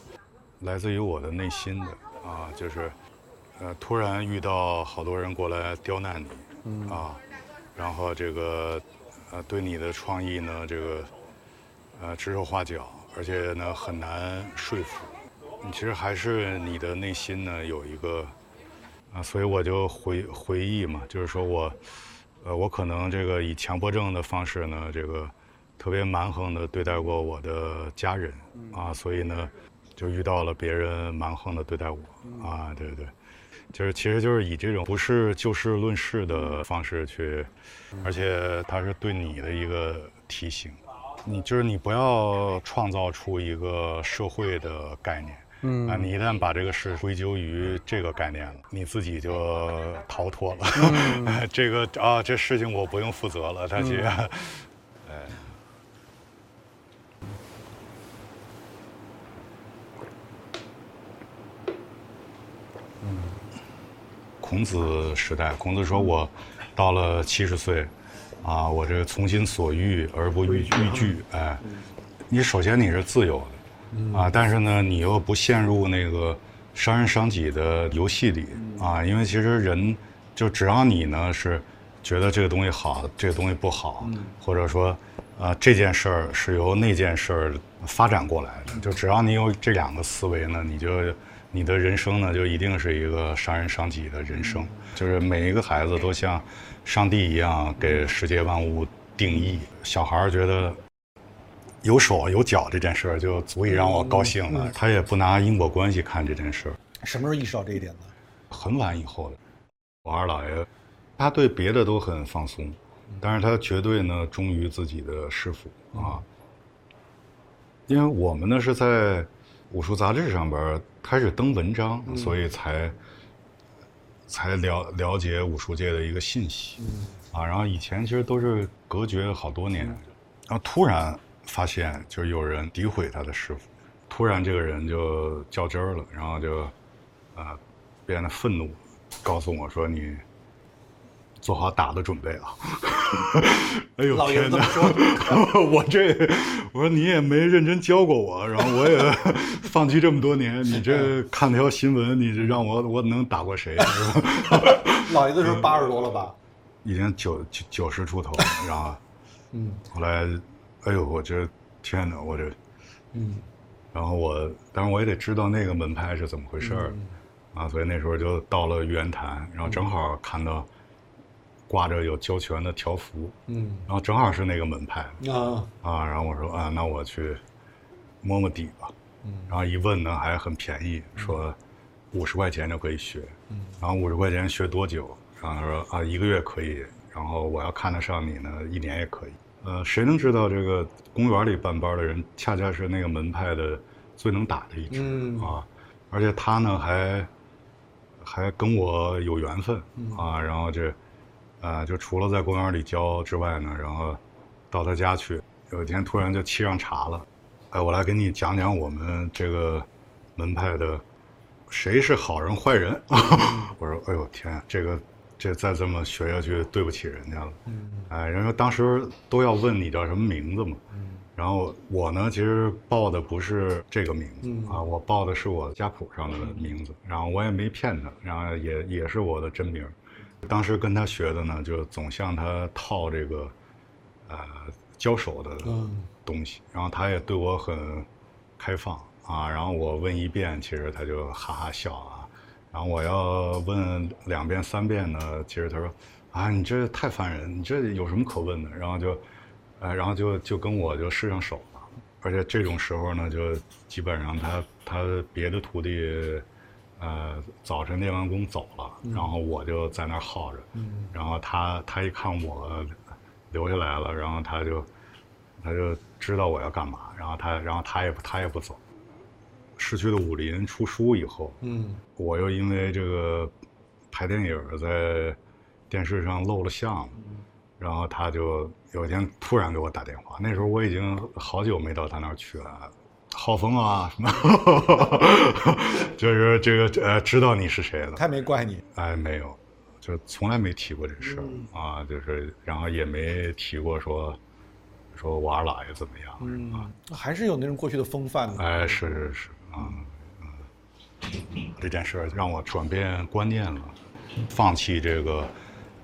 [0.62, 1.88] 来自于我的内心的
[2.30, 2.92] 啊，就是
[3.62, 6.24] 呃突然遇到好多人过来刁难
[6.64, 7.16] 你啊，
[7.76, 8.82] 然后这个
[9.32, 11.04] 呃对你的创意呢这个
[12.02, 15.06] 呃指手画脚，而且呢很难说服。
[15.66, 18.26] 你其实还是你的内心呢有一个
[19.14, 21.74] 啊，所以我就回回忆嘛，就是说我
[22.44, 25.30] 呃我可能这个以强迫症的方式呢这个。
[25.78, 28.34] 特别蛮横的对待过我的家人
[28.74, 29.48] 啊，所以呢，
[29.94, 32.00] 就遇到了别人蛮横的对待我
[32.42, 33.06] 啊，对对，
[33.74, 37.46] 就是其实就是以这种不是就事论事的方式去，
[38.06, 40.72] 而且他是对你的一个提醒，
[41.26, 45.88] 你就是你不要创造出一个社会的概念，嗯。
[45.90, 49.68] 啊，你一旦把这个事归咎于这个概念了，你自己就
[50.08, 54.04] 逃脱了， 这个啊这事情我不用负责了，他去。
[64.40, 66.30] 孔子时代，孔子说：“我
[66.76, 67.86] 到了七十岁，
[68.46, 71.18] 啊，我这从心所欲而不逾逾矩。
[71.32, 71.58] 哎，
[72.30, 73.46] 你首先你是自由
[74.14, 76.38] 的，啊，但是呢，你又不陷入那个
[76.74, 78.46] 伤人伤己的游戏里，
[78.80, 79.98] 啊，因为其实人
[80.36, 81.60] 就只要你呢是
[82.04, 84.08] 觉得这个东西好，这个东西不好，
[84.40, 84.96] 或者说，
[85.40, 87.54] 啊，这件事儿是由那件事儿
[87.88, 90.90] 发展过来的，就只要你有这两个思维呢，你就。”
[91.52, 94.68] 你的人生呢，就一定是一个伤人伤己的人生。
[94.94, 96.44] 就是每一个孩子都像
[96.86, 99.60] 上帝一样给世界万物定义。
[99.84, 100.74] 小孩儿觉得
[101.82, 106.76] 有手有脚这件事儿就足以让我高兴了，他也不拿因果关系看这件事儿。
[107.04, 108.00] 什么时候意识到这一点的？
[108.50, 109.36] 很晚以后的。
[110.04, 110.66] 我二姥爷，
[111.18, 112.72] 他对别的都很放松，
[113.20, 115.70] 但是他绝对呢忠于自己的师傅
[116.00, 116.22] 啊。
[117.88, 119.26] 因为我们呢是在
[119.72, 120.82] 武术杂志上边。
[121.08, 122.92] 开始登文章，所以才
[124.28, 126.78] 才了了解武术界的一个信息，
[127.32, 129.86] 啊，然后以前其实都是隔绝好多年，
[130.48, 133.62] 然后突然发现就是有人诋毁他的师傅，
[134.10, 136.62] 突然这个人就较真儿了，然后就
[137.36, 137.58] 啊
[138.06, 138.70] 变得愤怒，
[139.24, 140.16] 告诉我说你。
[141.42, 142.56] 做好打的准备啊！
[143.98, 144.58] 哎呦天哪！
[145.72, 146.14] 我这
[146.74, 149.00] 我说你也没认真教过我，然后我也
[149.64, 150.64] 放弃这么多年。
[150.64, 153.78] 你这看条新闻，你这让我我能打过谁？
[153.78, 154.22] 是吧？
[155.14, 156.34] 老爷子是八十多了吧？
[156.84, 158.96] 已经九九九十出头了，然后，
[159.54, 160.28] 嗯，后来，
[160.84, 161.48] 哎呦，我这
[161.82, 162.52] 天哪，我这，
[163.14, 163.36] 嗯，
[163.94, 166.94] 然后我，当然我也得知道那个门派是怎么回事儿，
[167.54, 170.66] 啊，所以那时候就到了玉渊潭，然后正好看到。
[171.68, 175.02] 挂着有交拳的条幅，嗯，然后正好是那个门派。
[175.32, 175.68] 啊。
[175.82, 177.36] 啊，然后我说啊，那我去
[178.22, 178.88] 摸摸底吧，
[179.24, 181.54] 嗯，然后一问呢还很便宜，说
[182.14, 185.18] 五十块钱就可以学，嗯，然后五十块钱学多久？
[185.42, 189.32] 然后他说啊一个月可以，然后我要看得上你呢，一年也可以。
[189.64, 193.80] 呃，谁能知道这个公园里办班的人，恰恰是那个门派的
[194.16, 195.02] 最能打的一支？
[195.44, 195.66] 啊，
[196.12, 197.28] 而且他呢还
[198.24, 199.82] 还跟我有缘分。
[200.16, 200.94] 啊，然后这。
[201.66, 204.16] 啊，就除了在公园里教之外呢，然后
[204.70, 205.42] 到他家去。
[205.72, 207.26] 有一天突然就沏上茶了，
[207.72, 209.84] 哎，我来给你讲讲我们这个
[210.36, 210.98] 门派的
[211.70, 213.02] 谁是好人坏人。
[213.80, 215.00] 我说，哎呦天，这个
[215.40, 217.52] 这再这么学下去，对不起人家了。
[218.10, 220.78] 哎，然后当时都要问你叫什么名字嘛。
[221.36, 226.94] 然后我呢，其实报的不是这个名字啊，我报的是我家谱上的名字。
[227.08, 229.84] 然后我也没骗他，然后也也是我的真名。
[230.46, 233.52] 当时跟他学的呢，就总向他套这个，
[234.30, 234.38] 呃，
[234.98, 235.52] 交手的
[236.24, 236.62] 东西。
[236.72, 238.06] 然后他也对我很
[238.58, 239.50] 开放啊。
[239.50, 242.28] 然后我问一遍，其实他就哈哈笑啊。
[242.72, 245.94] 然后我要问两遍、三遍呢，其实他说
[246.32, 249.18] ：“啊，你这太烦人，你这有什么可问的？”然后就，
[249.80, 251.82] 呃，然后就就跟我就试上手了。
[252.22, 253.56] 而且这种时候呢，就
[253.88, 256.42] 基本上他他别的徒弟。
[257.00, 260.60] 呃，早晨练完功走了，然后我就在那儿耗着，
[261.12, 262.86] 然后他他一看我
[263.52, 264.84] 留下来了，然后他就
[265.64, 268.78] 他就知道我要干嘛，然后他然后他也他也不走，
[269.78, 273.50] 失去的武林出书以后，嗯，我又因为这个
[274.12, 275.36] 拍电影在
[275.90, 277.08] 电视上露了相，
[277.78, 282.92] 然后他就有一天突然给我打电话，那时候我已经好久没到他那儿去了。
[283.38, 284.32] 浩峰啊，什么，
[286.18, 288.14] 就是这个呃，知道你是谁了。
[288.16, 288.82] 他没怪你？
[288.96, 289.56] 哎，没有，
[290.00, 294.38] 就从来没提过这事儿、啊，就是然后也没提过说
[295.16, 296.38] 说我二姥爷怎么样。
[296.42, 298.64] 嗯，还是有那种过去的风范的。
[298.64, 299.90] 哎，是是是啊，
[300.42, 300.48] 嗯，
[301.80, 303.82] 这件事让我转变观念了，
[304.50, 305.48] 放弃这个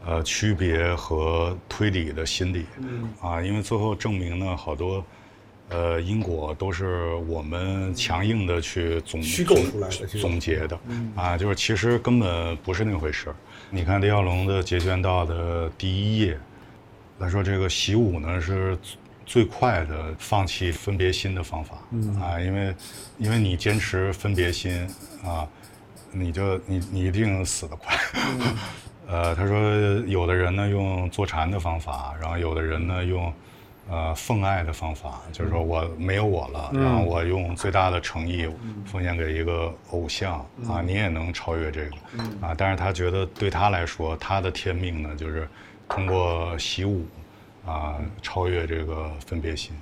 [0.05, 2.65] 呃区别和推理的心理。
[2.77, 5.03] 嗯啊，因为最后证明呢，好多
[5.72, 10.80] 呃因果都是我们强硬的去总虚构出来的总总结的。
[10.88, 13.36] 嗯啊，就是其实根本不是那回事儿。
[13.69, 16.38] 你看李小龙的《截拳道》的第一页，
[17.19, 18.78] 他说这个习武呢是
[19.26, 21.78] 最快的放弃分别心的方法。
[21.91, 22.76] 嗯啊，因为
[23.17, 24.86] 因为你坚持分别心
[25.24, 25.47] 啊，
[26.11, 27.97] 你就你你一定死得快。
[29.07, 29.57] 呃，他说
[30.07, 33.32] 有的人呢用坐禅的方法，然后有的人呢用
[33.91, 38.49] 呃奉爱的方法，就是说我没有我了，嗯然后我用最大的诚意
[38.85, 42.55] 奉献给一个偶像啊，嗯你也能超越这个嗯啊。
[42.57, 45.45] 但是他觉得对他来说，他的天命呢就是
[45.89, 47.05] 通过习武
[47.65, 49.75] 啊超越这个分别心。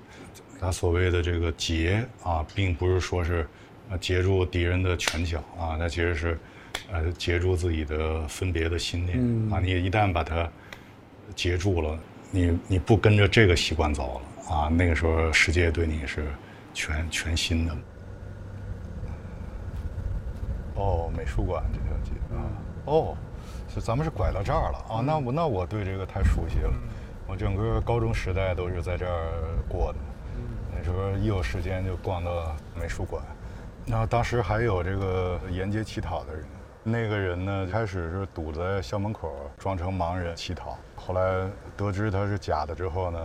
[0.60, 3.48] 他所谓的这个截啊，并不是说是
[3.92, 6.40] 呃截住敌人的拳脚啊，那其实是
[6.92, 9.62] 呃截住自己的分别的心念、嗯啊。
[9.64, 10.50] 你一旦把它
[11.36, 11.98] 截住了，
[12.32, 16.28] 你你不跟着这个习惯走了啊，那个时候世界对你是
[16.74, 17.76] 全全新的。
[20.76, 22.40] 哦，美术馆这条街啊，
[22.86, 23.18] 哦，
[23.68, 25.02] 是咱们是拐到这儿了啊。
[25.02, 26.74] 那我那我对这个太熟悉了，
[27.28, 29.32] 我整个高中时代都是在这儿
[29.68, 30.00] 过的。
[30.74, 33.22] 那时候一有时间就逛到美术馆，
[33.86, 36.46] 然后当时还有这个沿街乞讨的人，
[36.84, 41.46] 那个人呢开始是堵在校门口装成盲人乞讨，后来
[41.86, 43.20] 得知他是假的之后呢，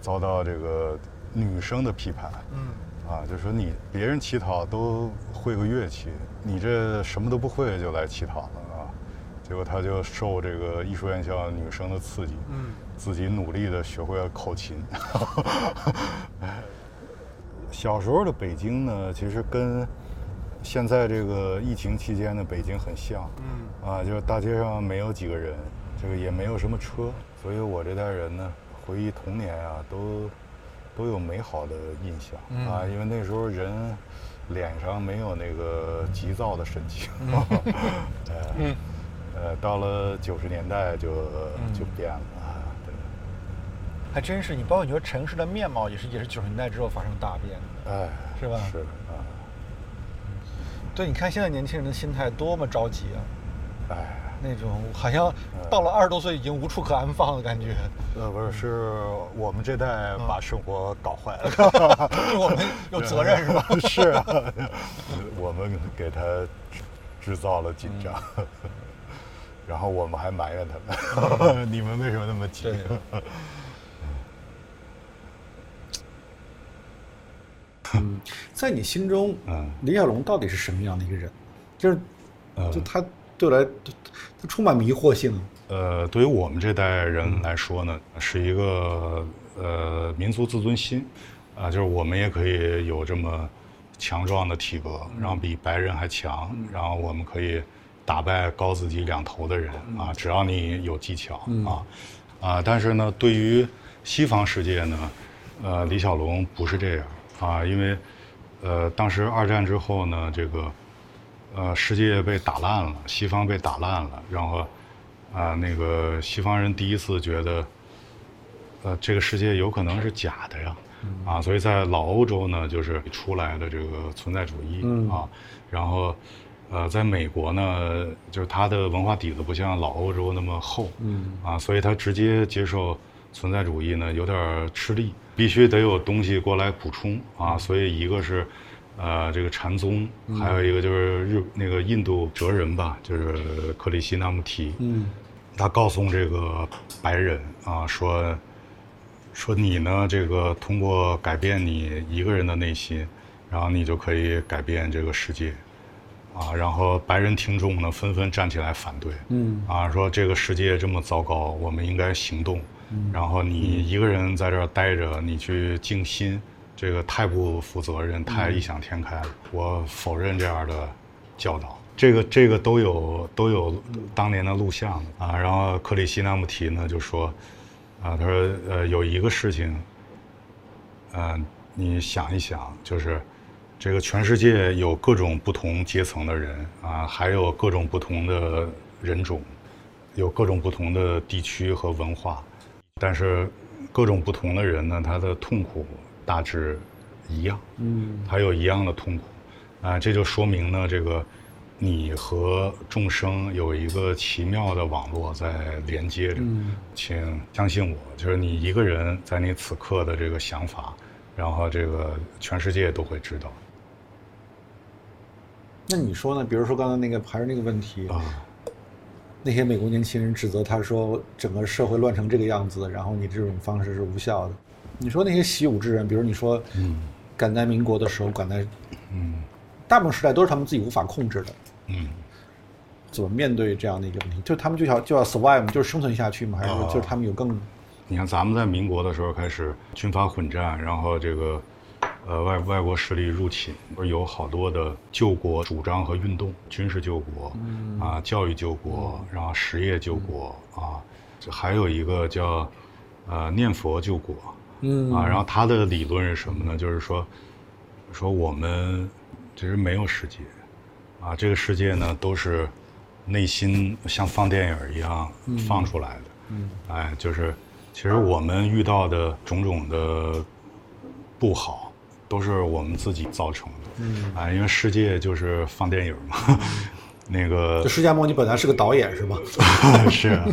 [0.00, 0.98] 遭到这个
[1.32, 2.68] 女生的批判，嗯。
[3.08, 6.08] 啊，就说你别人乞讨都会个乐器，
[6.42, 8.90] 你这什么都不会就来乞讨了啊！
[9.44, 12.70] 结果他就受这个艺术院校女生的刺激，嗯。
[12.96, 14.82] 自己努力的学会了口琴。
[17.70, 19.86] 小时候的北京呢，其实跟
[20.62, 23.88] 现在这个疫情期间的北京很像，嗯。
[23.88, 25.56] 啊，就是大街上没有几个人，
[26.00, 27.10] 这个也没有什么车，
[27.42, 28.52] 所以我这代人呢，
[28.86, 30.30] 回忆童年啊，都
[30.96, 31.74] 都有美好的
[32.04, 32.66] 印象、嗯。
[32.66, 33.96] 啊，因为那时候人
[34.50, 37.32] 脸上没有那个急躁的神情，嗯。
[38.28, 38.76] 呃嗯。
[39.34, 41.08] 呃，到了九十年代就
[41.74, 42.94] 就变了啊，对。
[44.14, 48.08] 还真是，你包括你说城市的面貌也是也是九十年代之后发生大变的，哎，
[48.40, 48.58] 是吧？
[48.72, 49.20] 是啊，
[50.94, 53.20] 对，你看现在年轻人的心态多么着急啊！
[53.90, 53.96] 哎，
[54.42, 55.32] 那种好像
[55.70, 57.74] 到了二十多岁已经无处可安放的感觉。
[58.16, 59.02] 呃，不是，是
[59.36, 61.50] 我们这代把生活搞坏了，
[62.30, 62.58] 是我们
[62.90, 63.66] 有责任是吧？
[63.88, 64.24] 是啊，
[65.38, 66.20] 我们给他
[66.70, 66.80] 制
[67.20, 68.14] 制造了紧张，
[69.66, 72.72] 然后我们还埋怨他们， 你们为什么那么急？
[77.94, 78.20] 嗯，
[78.52, 81.30] 在你心中，嗯，李小龙到底是什么样的一个人？
[81.78, 81.98] 就是，
[82.56, 83.02] 呃就他
[83.38, 83.66] 对我来，
[84.40, 85.38] 它充满迷惑性。
[85.68, 89.26] 呃，对于我们这代人来说呢，是一个
[89.58, 91.04] 呃民族自尊心，
[91.56, 93.48] 啊、就是我们也可以有这么
[93.98, 97.60] 强壮的体格，然后比白人还强，然后我们可以
[98.04, 101.82] 打败高自己两头的人啊，只要你有技巧啊
[102.40, 103.66] 啊，但是呢，对于
[104.04, 105.10] 西方世界呢，
[105.62, 107.06] 呃，李小龙不是这样
[107.40, 107.98] 啊，因为
[108.62, 110.70] 呃，当时二战之后呢，这个
[111.56, 114.58] 呃世界被打烂了，西方被打烂了，然后
[115.34, 117.66] 啊，那个西方人第一次觉得，
[118.82, 120.76] 呃，这个世界有可能是假的呀，
[121.24, 125.08] 啊，所以在老欧洲呢，就是出来的这个存在主义、嗯。
[125.08, 125.26] 啊，
[125.70, 126.14] 然后，
[126.70, 131.32] 呃，在美国呢，就是它的文化底子不像老欧洲那么厚，嗯。
[131.42, 132.98] 啊，所以他直接接受
[133.32, 138.46] 存在主义呢，有点吃力，必须得有东西过来补充啊，所以一个是。
[138.98, 140.36] 呃，这个禅宗，嗯。
[140.36, 145.06] 还有一个就是日那个印度哲人吧，就是克里希那穆提，嗯。
[145.56, 146.68] 他告诉这个
[147.00, 148.36] 白人啊，说
[149.32, 153.06] 说你呢，这个通过改变你一个人的内心，
[153.50, 155.52] 然后你就可以改变这个世界，
[156.34, 159.62] 啊，然后白人听众呢纷纷站起来反对，嗯。
[159.66, 163.10] 啊，说这个世界这么糟糕，我们应该行动，嗯。
[163.12, 166.40] 然后你一个人在这儿待着，你去静心，
[166.76, 169.26] 这个太不负责任，太异想天开了。
[169.50, 170.88] 我否认这样的
[171.38, 171.78] 教导。
[171.96, 173.82] 这个这个都有都有
[174.14, 175.34] 当年的录像啊。
[175.34, 177.32] 然后克里希那穆提呢就说，
[178.02, 179.74] 啊，他说呃有一个事情，
[181.12, 181.40] 呃，
[181.74, 183.18] 你想一想，就是
[183.78, 188.68] 这个全世界有各种不同阶层的人啊，还有各种不同的
[189.00, 189.40] 人种，
[190.14, 192.44] 有各种不同的地区和文化，
[193.00, 193.50] 但是
[193.90, 195.86] 各种不同的人呢，他的痛苦
[196.26, 196.78] 大致
[197.30, 199.24] 一样，嗯，他有一样的痛苦，
[199.80, 201.24] 啊，这就说明呢，这个
[201.78, 210.94] 你和众生有一个奇妙的网络在连接着，嗯请相信我，就是你一个人在你此刻的这个想法，
[211.36, 213.52] 然后这个全世界都会知道。
[215.88, 216.44] 那你说呢？
[216.44, 218.20] 比如说刚才那个还是那个问题啊，
[219.42, 224.54] 那些美国年轻人指责他说整个社会乱成这个样子，然后你这种方式是无效的。
[224.98, 226.96] 你说那些习武之人，比如你说，嗯，
[227.36, 228.66] 赶在民国的时候，赶在，
[229.12, 229.42] 嗯，
[229.86, 231.52] 大部分时代都是他们自己无法控制的。
[231.88, 232.08] 嗯，
[233.10, 234.40] 怎么面对这样的一个问题？
[234.42, 236.58] 就他们就要就要 survive，吗就是生存下去嘛？
[236.58, 236.90] 还是说哦。
[236.92, 237.58] 就是他们有更
[238.08, 241.60] 你看，咱们在民国的时候开始军阀混战，然后这个，
[242.26, 243.74] 呃，外外国势力入侵，
[244.04, 248.00] 有好多的救国主张和运动，军事救国，嗯。
[248.00, 251.02] 啊，教育救国，然后实业救国，啊，
[251.40, 252.70] 这还有一个叫，
[253.28, 254.36] 呃，念佛救国，
[254.80, 256.76] 嗯啊，然后他的理论是什么呢？
[256.78, 257.26] 就是说，
[258.12, 259.08] 说我们
[259.54, 260.38] 其实没有世界，
[261.20, 262.68] 啊，这个世界呢都是
[263.24, 266.22] 内心像放电影一样嗯放出来的。
[266.50, 267.54] 嗯哎，就是
[267.92, 270.44] 其实我们遇到的种种的
[271.38, 271.92] 不好，
[272.28, 273.90] 都是我们自己造成的。
[273.98, 276.36] 嗯啊，因为世界就是放电影嘛，
[277.28, 279.36] 那个就释迦牟尼本来是个导演是吧？
[280.10, 280.44] 是啊。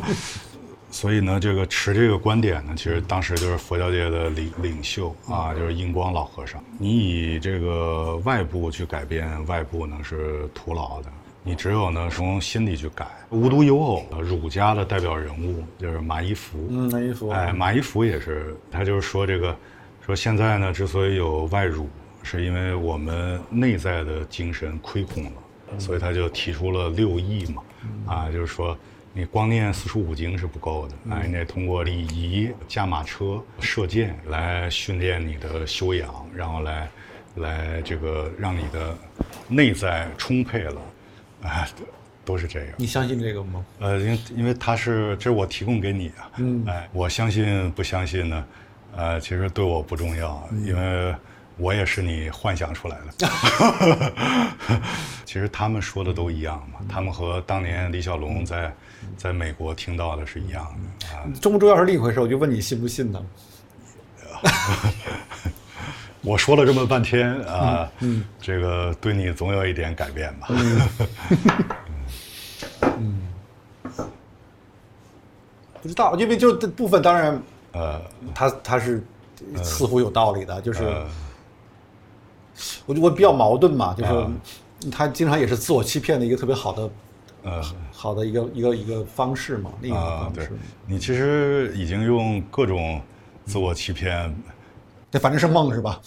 [0.93, 6.63] 所以呢，这个持这个观点呢，其实当时就是佛教界的领领袖啊，就是印光老和尚。
[6.77, 11.09] 你以这个外部去改变外部呢，是徒劳的。
[11.41, 13.07] 你只有呢从心里去改。
[13.31, 16.67] 无独有偶，儒家的代表人物就是马一浮。
[16.69, 17.29] 嗯，马一浮。
[17.29, 19.57] 哎，马一孚也是，他就是说这个，
[20.05, 21.89] 说现在呢之所以有外儒，
[22.21, 27.63] 是因为我们内在的精神亏空了，所以他就提出了六艺嘛，
[28.05, 28.77] 啊，就是说
[29.15, 36.89] 你光念四书五经是不够的，哎，你得通过礼仪、驾马车、射箭来训练你的修养，然后来
[37.35, 38.97] 来这个让你的
[39.47, 40.81] 内在充沛了，
[41.43, 41.67] 啊，
[42.25, 42.69] 都是这样。
[42.75, 43.63] 你相信这个吗？
[43.79, 48.45] 呃，因为因为它是这是我提供给你啊，嗯哎，我相信不相信呢？
[48.95, 51.15] 呃，其实对我不重要，嗯因为
[51.57, 53.29] 我也是你幻想出来的。
[55.23, 58.73] 其实他们说的都一样嘛，他们和当年李小龙在
[59.17, 60.65] 在美国听到的是一样
[61.01, 61.23] 的啊。
[61.41, 63.25] 重不重要是另一回事，我就问你信不信呢？
[66.21, 70.47] 我说了这么半天啊，嗯这个对你总有一点改变吧？
[72.97, 73.27] 嗯，
[75.81, 77.41] 不知道，因为就这部分当然，
[77.73, 78.01] 呃，
[78.33, 79.03] 他他是
[79.63, 81.07] 似乎有道理的，就是呃。
[82.85, 84.31] 我就我比较矛盾嘛，就是啊。
[84.91, 86.89] 他经常也是自我欺骗的一个特别好的，
[87.43, 90.61] 呃，好的一个一个一个方式嘛，另一个啊，对方式。
[90.87, 93.01] 你其实已经用各种
[93.45, 94.33] 自我欺骗，
[95.11, 96.01] 这反正是梦是吧？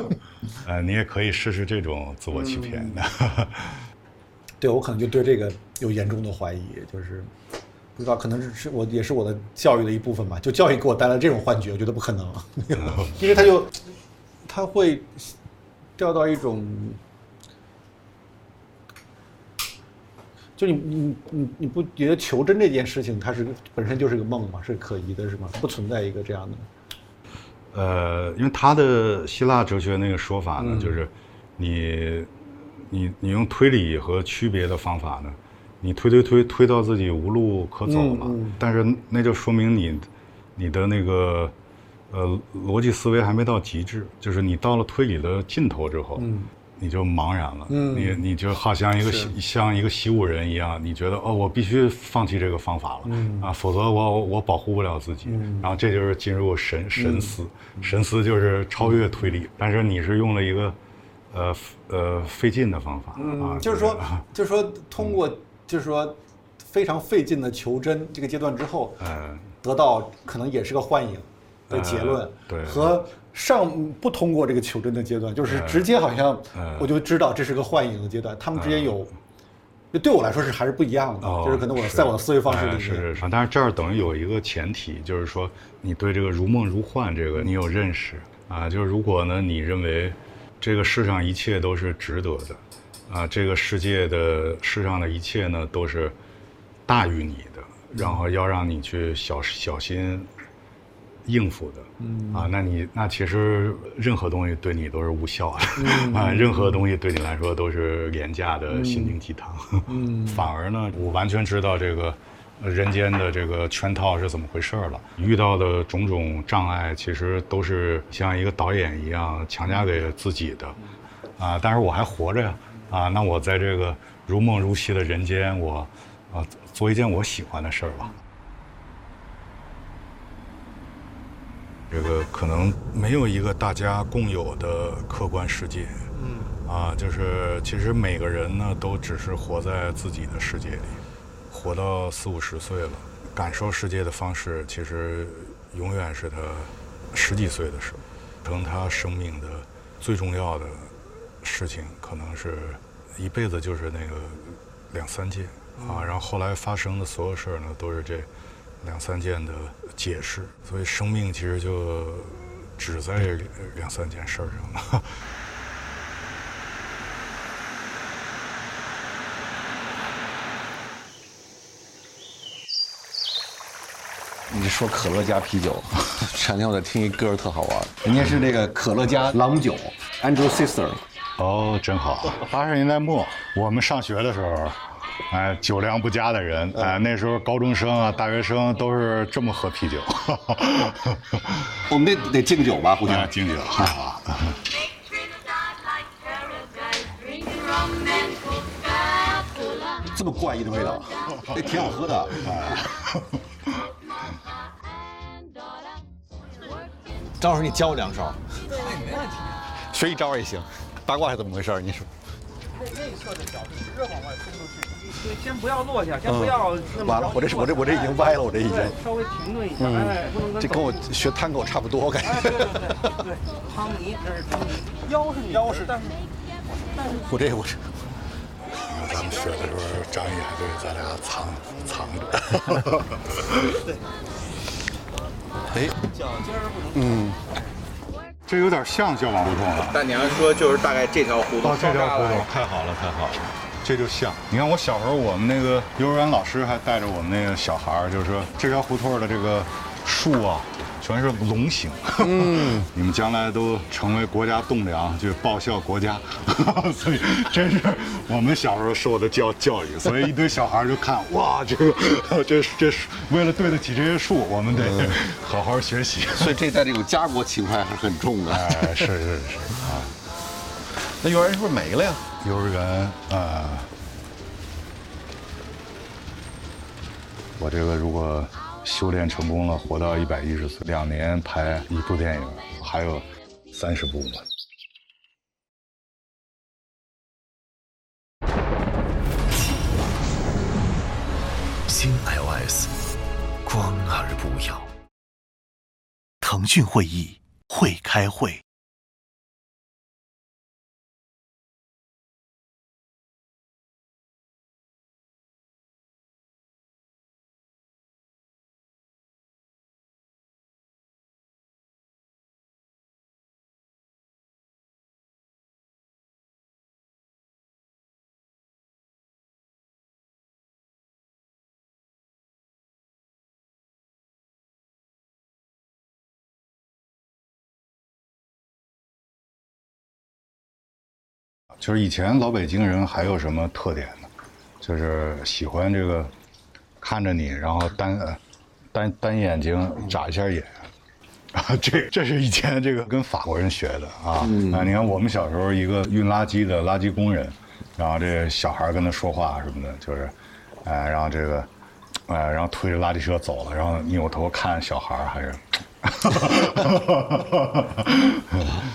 [0.66, 3.02] 呃，你也可以试试这种自我欺骗的。
[4.58, 5.50] 对我可能就对这个
[5.80, 6.62] 有严重的怀疑，
[6.92, 7.24] 就是
[7.96, 10.38] 不知道，可能是是我也是我的教育的一部分吧。
[10.38, 12.32] 就教育给我带来这种幻觉，我觉得不可能，
[13.20, 13.66] 因为他就
[14.46, 15.02] 他会
[15.96, 16.62] 掉到一种，
[20.60, 24.60] 就你你你你不觉得求真这件事情，它是本身就是个梦吗？
[24.62, 25.48] 是可疑的，是吗？
[25.58, 26.58] 不存在一个这样的。
[27.80, 31.08] 呃，因为他的希腊哲学那个说法呢，嗯就是
[31.56, 32.26] 你
[32.90, 35.32] 你你用推理和区别的方法呢，
[35.80, 39.98] 你推推推推到自己无路可走了，嗯嗯但是那就说明你
[40.56, 41.50] 你的那个
[42.12, 46.42] 呃逻辑思维还没到极致，就是你到了推理的尽头之后，嗯
[46.80, 47.94] 你就茫然了，嗯。
[47.94, 53.40] 你你就好像一个像一个习武人一样，你觉得哦，我必须放弃这个方法了，嗯。
[53.42, 55.60] 啊，否则我我保护不了自己，嗯。
[55.62, 57.82] 然后这就是进入神神思，嗯。
[57.82, 60.74] 神思就是超越推理，但是你是用了一个
[61.34, 61.54] 呃
[61.88, 63.96] 呃费劲的方法，啊嗯，，就是说，
[64.32, 65.28] 就是 说，通过
[65.66, 66.16] 就是说
[66.58, 71.16] 非常费劲的求真这个阶段之后，呃，得到可能也是个幻影
[71.68, 72.64] 的结论，呃对。
[72.64, 79.06] 和上不通过这个求真的阶段，就是呃直接好像呃我就知道这是个幻影的阶段，他们之间有，
[79.92, 85.50] 就对我来说是还是不一样的，哦就是可能我在我的思维方式里面，哎是是是，但是这儿等于有一个前提，就是说
[85.80, 88.16] 你对这个如梦如幻这个你有认识，
[88.48, 90.12] 啊，就是如果呢，你认为
[90.60, 92.56] 这个世上一切都是值得的，
[93.12, 96.10] 啊，这个世界的世上的一切呢都是
[96.84, 97.62] 大于你的，
[97.96, 100.20] 然后要让你去小小心
[101.26, 102.34] 应付的，嗯。
[102.34, 105.64] 啊，那你那其实任何东西对你都是无效的，
[106.06, 106.14] 嗯。
[106.16, 109.54] 啊，任何东西对你来说都是廉价的心灵鸡汤，
[109.88, 110.26] 嗯。
[110.28, 112.14] 反而呢，我完全知道这个
[112.62, 115.00] 呃人间的这个圈套是怎么回事儿了。
[115.16, 120.66] 遇到的种种障碍，其实都是像一个导演一样强加给自己的，
[121.38, 122.54] 啊，但是我还活着呀，
[122.90, 123.94] 啊，那我在这个
[124.26, 125.86] 如梦如戏的人间，我
[126.32, 128.10] 啊做一件我喜欢的事儿吧。
[131.90, 135.86] 这个可能没有一个大家共有的客观世界，
[136.22, 136.38] 嗯。
[136.72, 140.82] 啊，就是其实每个人呢都只是活在自己的世界里，
[141.50, 142.90] 活到四五十岁了，
[143.34, 145.26] 感受世界的方式其实
[145.74, 146.36] 永远是他
[147.12, 147.98] 十几岁的时候，
[148.44, 149.48] 可能他生命的
[150.00, 150.66] 最重要的
[151.42, 152.56] 事情，可能是
[153.16, 154.14] 一辈子就是那个
[154.92, 155.46] 两三件
[155.88, 158.22] 啊，然后后来发生的所有事儿呢，都是这
[158.84, 159.52] 两三件的
[159.94, 162.06] 解释，所以生命其实就
[162.78, 163.38] 只在这
[163.76, 165.02] 两三件事儿上了。
[174.52, 175.80] 你说可乐加啤酒，
[176.34, 179.76] 前天我在听一歌特好玩，人家是那个可乐加郎酒
[180.22, 180.90] ，Andrew Sister。
[181.38, 182.34] 哦，真好。
[182.50, 183.24] 八十年代末，
[183.56, 184.70] 我们上学的时候，
[185.32, 189.98] 哎，酒量不佳的人，哎，那时候高中生啊、大学生都是这么喝啤酒。
[191.88, 194.20] 我们得得敬酒吧，互相敬酒啊。
[200.16, 201.02] 这么怪异的味道，
[201.56, 202.28] 哎，挺好喝的。
[207.40, 208.34] 张老师，你教我两招。
[208.68, 209.36] 对，没问题。
[209.94, 210.60] 学一招也行。
[211.06, 211.80] 八卦是怎么回事？
[211.80, 212.04] 你说。
[212.80, 214.79] 内内侧的脚是直着往外冲出去，
[215.22, 217.12] 对，先不要落下，先不要那么。
[217.12, 218.76] 完了，我这我这我这已经歪了，我这已经。
[219.04, 220.62] 稍微停顿一下，哎，不能跟。
[220.62, 222.28] 这跟我学探戈差不多，我感觉。
[222.40, 223.36] 对对对对，
[223.74, 224.72] 汤尼这是汤尼，
[225.10, 226.04] 腰是你腰是，但是
[226.96, 227.12] 但是。
[227.30, 227.76] 我这我这。
[229.12, 229.78] 咱们学的时候，
[230.10, 231.48] 张毅还对咱俩藏
[231.84, 232.20] 藏着。
[233.84, 233.94] 对。
[235.74, 236.92] 哎，脚尖儿不能。
[236.94, 237.32] 嗯。
[238.46, 239.88] 这有点像教网胡同了。
[239.92, 241.70] 但你要说就是大概这条胡同。
[241.70, 243.32] 哦，这条胡同太好了，太好了，
[243.90, 244.32] 这就像。
[244.50, 249.64] 你看我小时候，我们那个幼儿园老师还带着我们那个小孩儿，就是说这条胡同的这个
[250.06, 250.60] 树啊。
[251.02, 256.16] 全是龙形，嗯， 你们将来都成为国家栋梁，就报效国家，
[256.94, 257.18] 所以
[257.50, 257.80] 真是
[258.28, 262.92] 我们小时候受的教教育，所以一堆小孩就看，哇，这个 这这
[263.30, 264.84] 为了对得起这些树，我们得
[265.42, 266.20] 好好学习。
[266.36, 268.54] 所以这代这种家国情怀还是很重的。
[268.54, 269.98] 哎，是是是啊。
[271.22, 272.12] 那幼儿园是不是没了呀？
[272.46, 272.82] 幼儿园
[273.30, 273.78] 啊，
[277.58, 278.46] 我这个如果。
[278.82, 282.48] 修炼成功了，活到一百一十岁，两年拍一部电影，
[282.82, 283.20] 还有
[283.72, 284.40] 三十部嘛。
[291.86, 292.88] 新 iOS，
[293.64, 294.82] 光而不要。
[296.40, 297.38] 腾讯会议
[297.68, 298.58] 会开会。
[331.80, 334.28] 就是以前老北京人还有什么特点呢？
[334.78, 336.24] 就是喜欢这个
[337.00, 338.38] 看着你，然后单
[338.92, 340.62] 单单眼睛眨一下眼
[341.52, 344.82] 啊， 这这是以前这个跟法国人学的啊、嗯、啊！
[344.84, 347.50] 你看我们小时候一个运垃圾的垃圾工人，
[347.96, 350.30] 然后这小孩跟他说话什么的，就是
[350.84, 351.64] 哎，然后这个
[352.26, 355.54] 哎，然后推着垃圾车走了，然后扭头看小孩还是。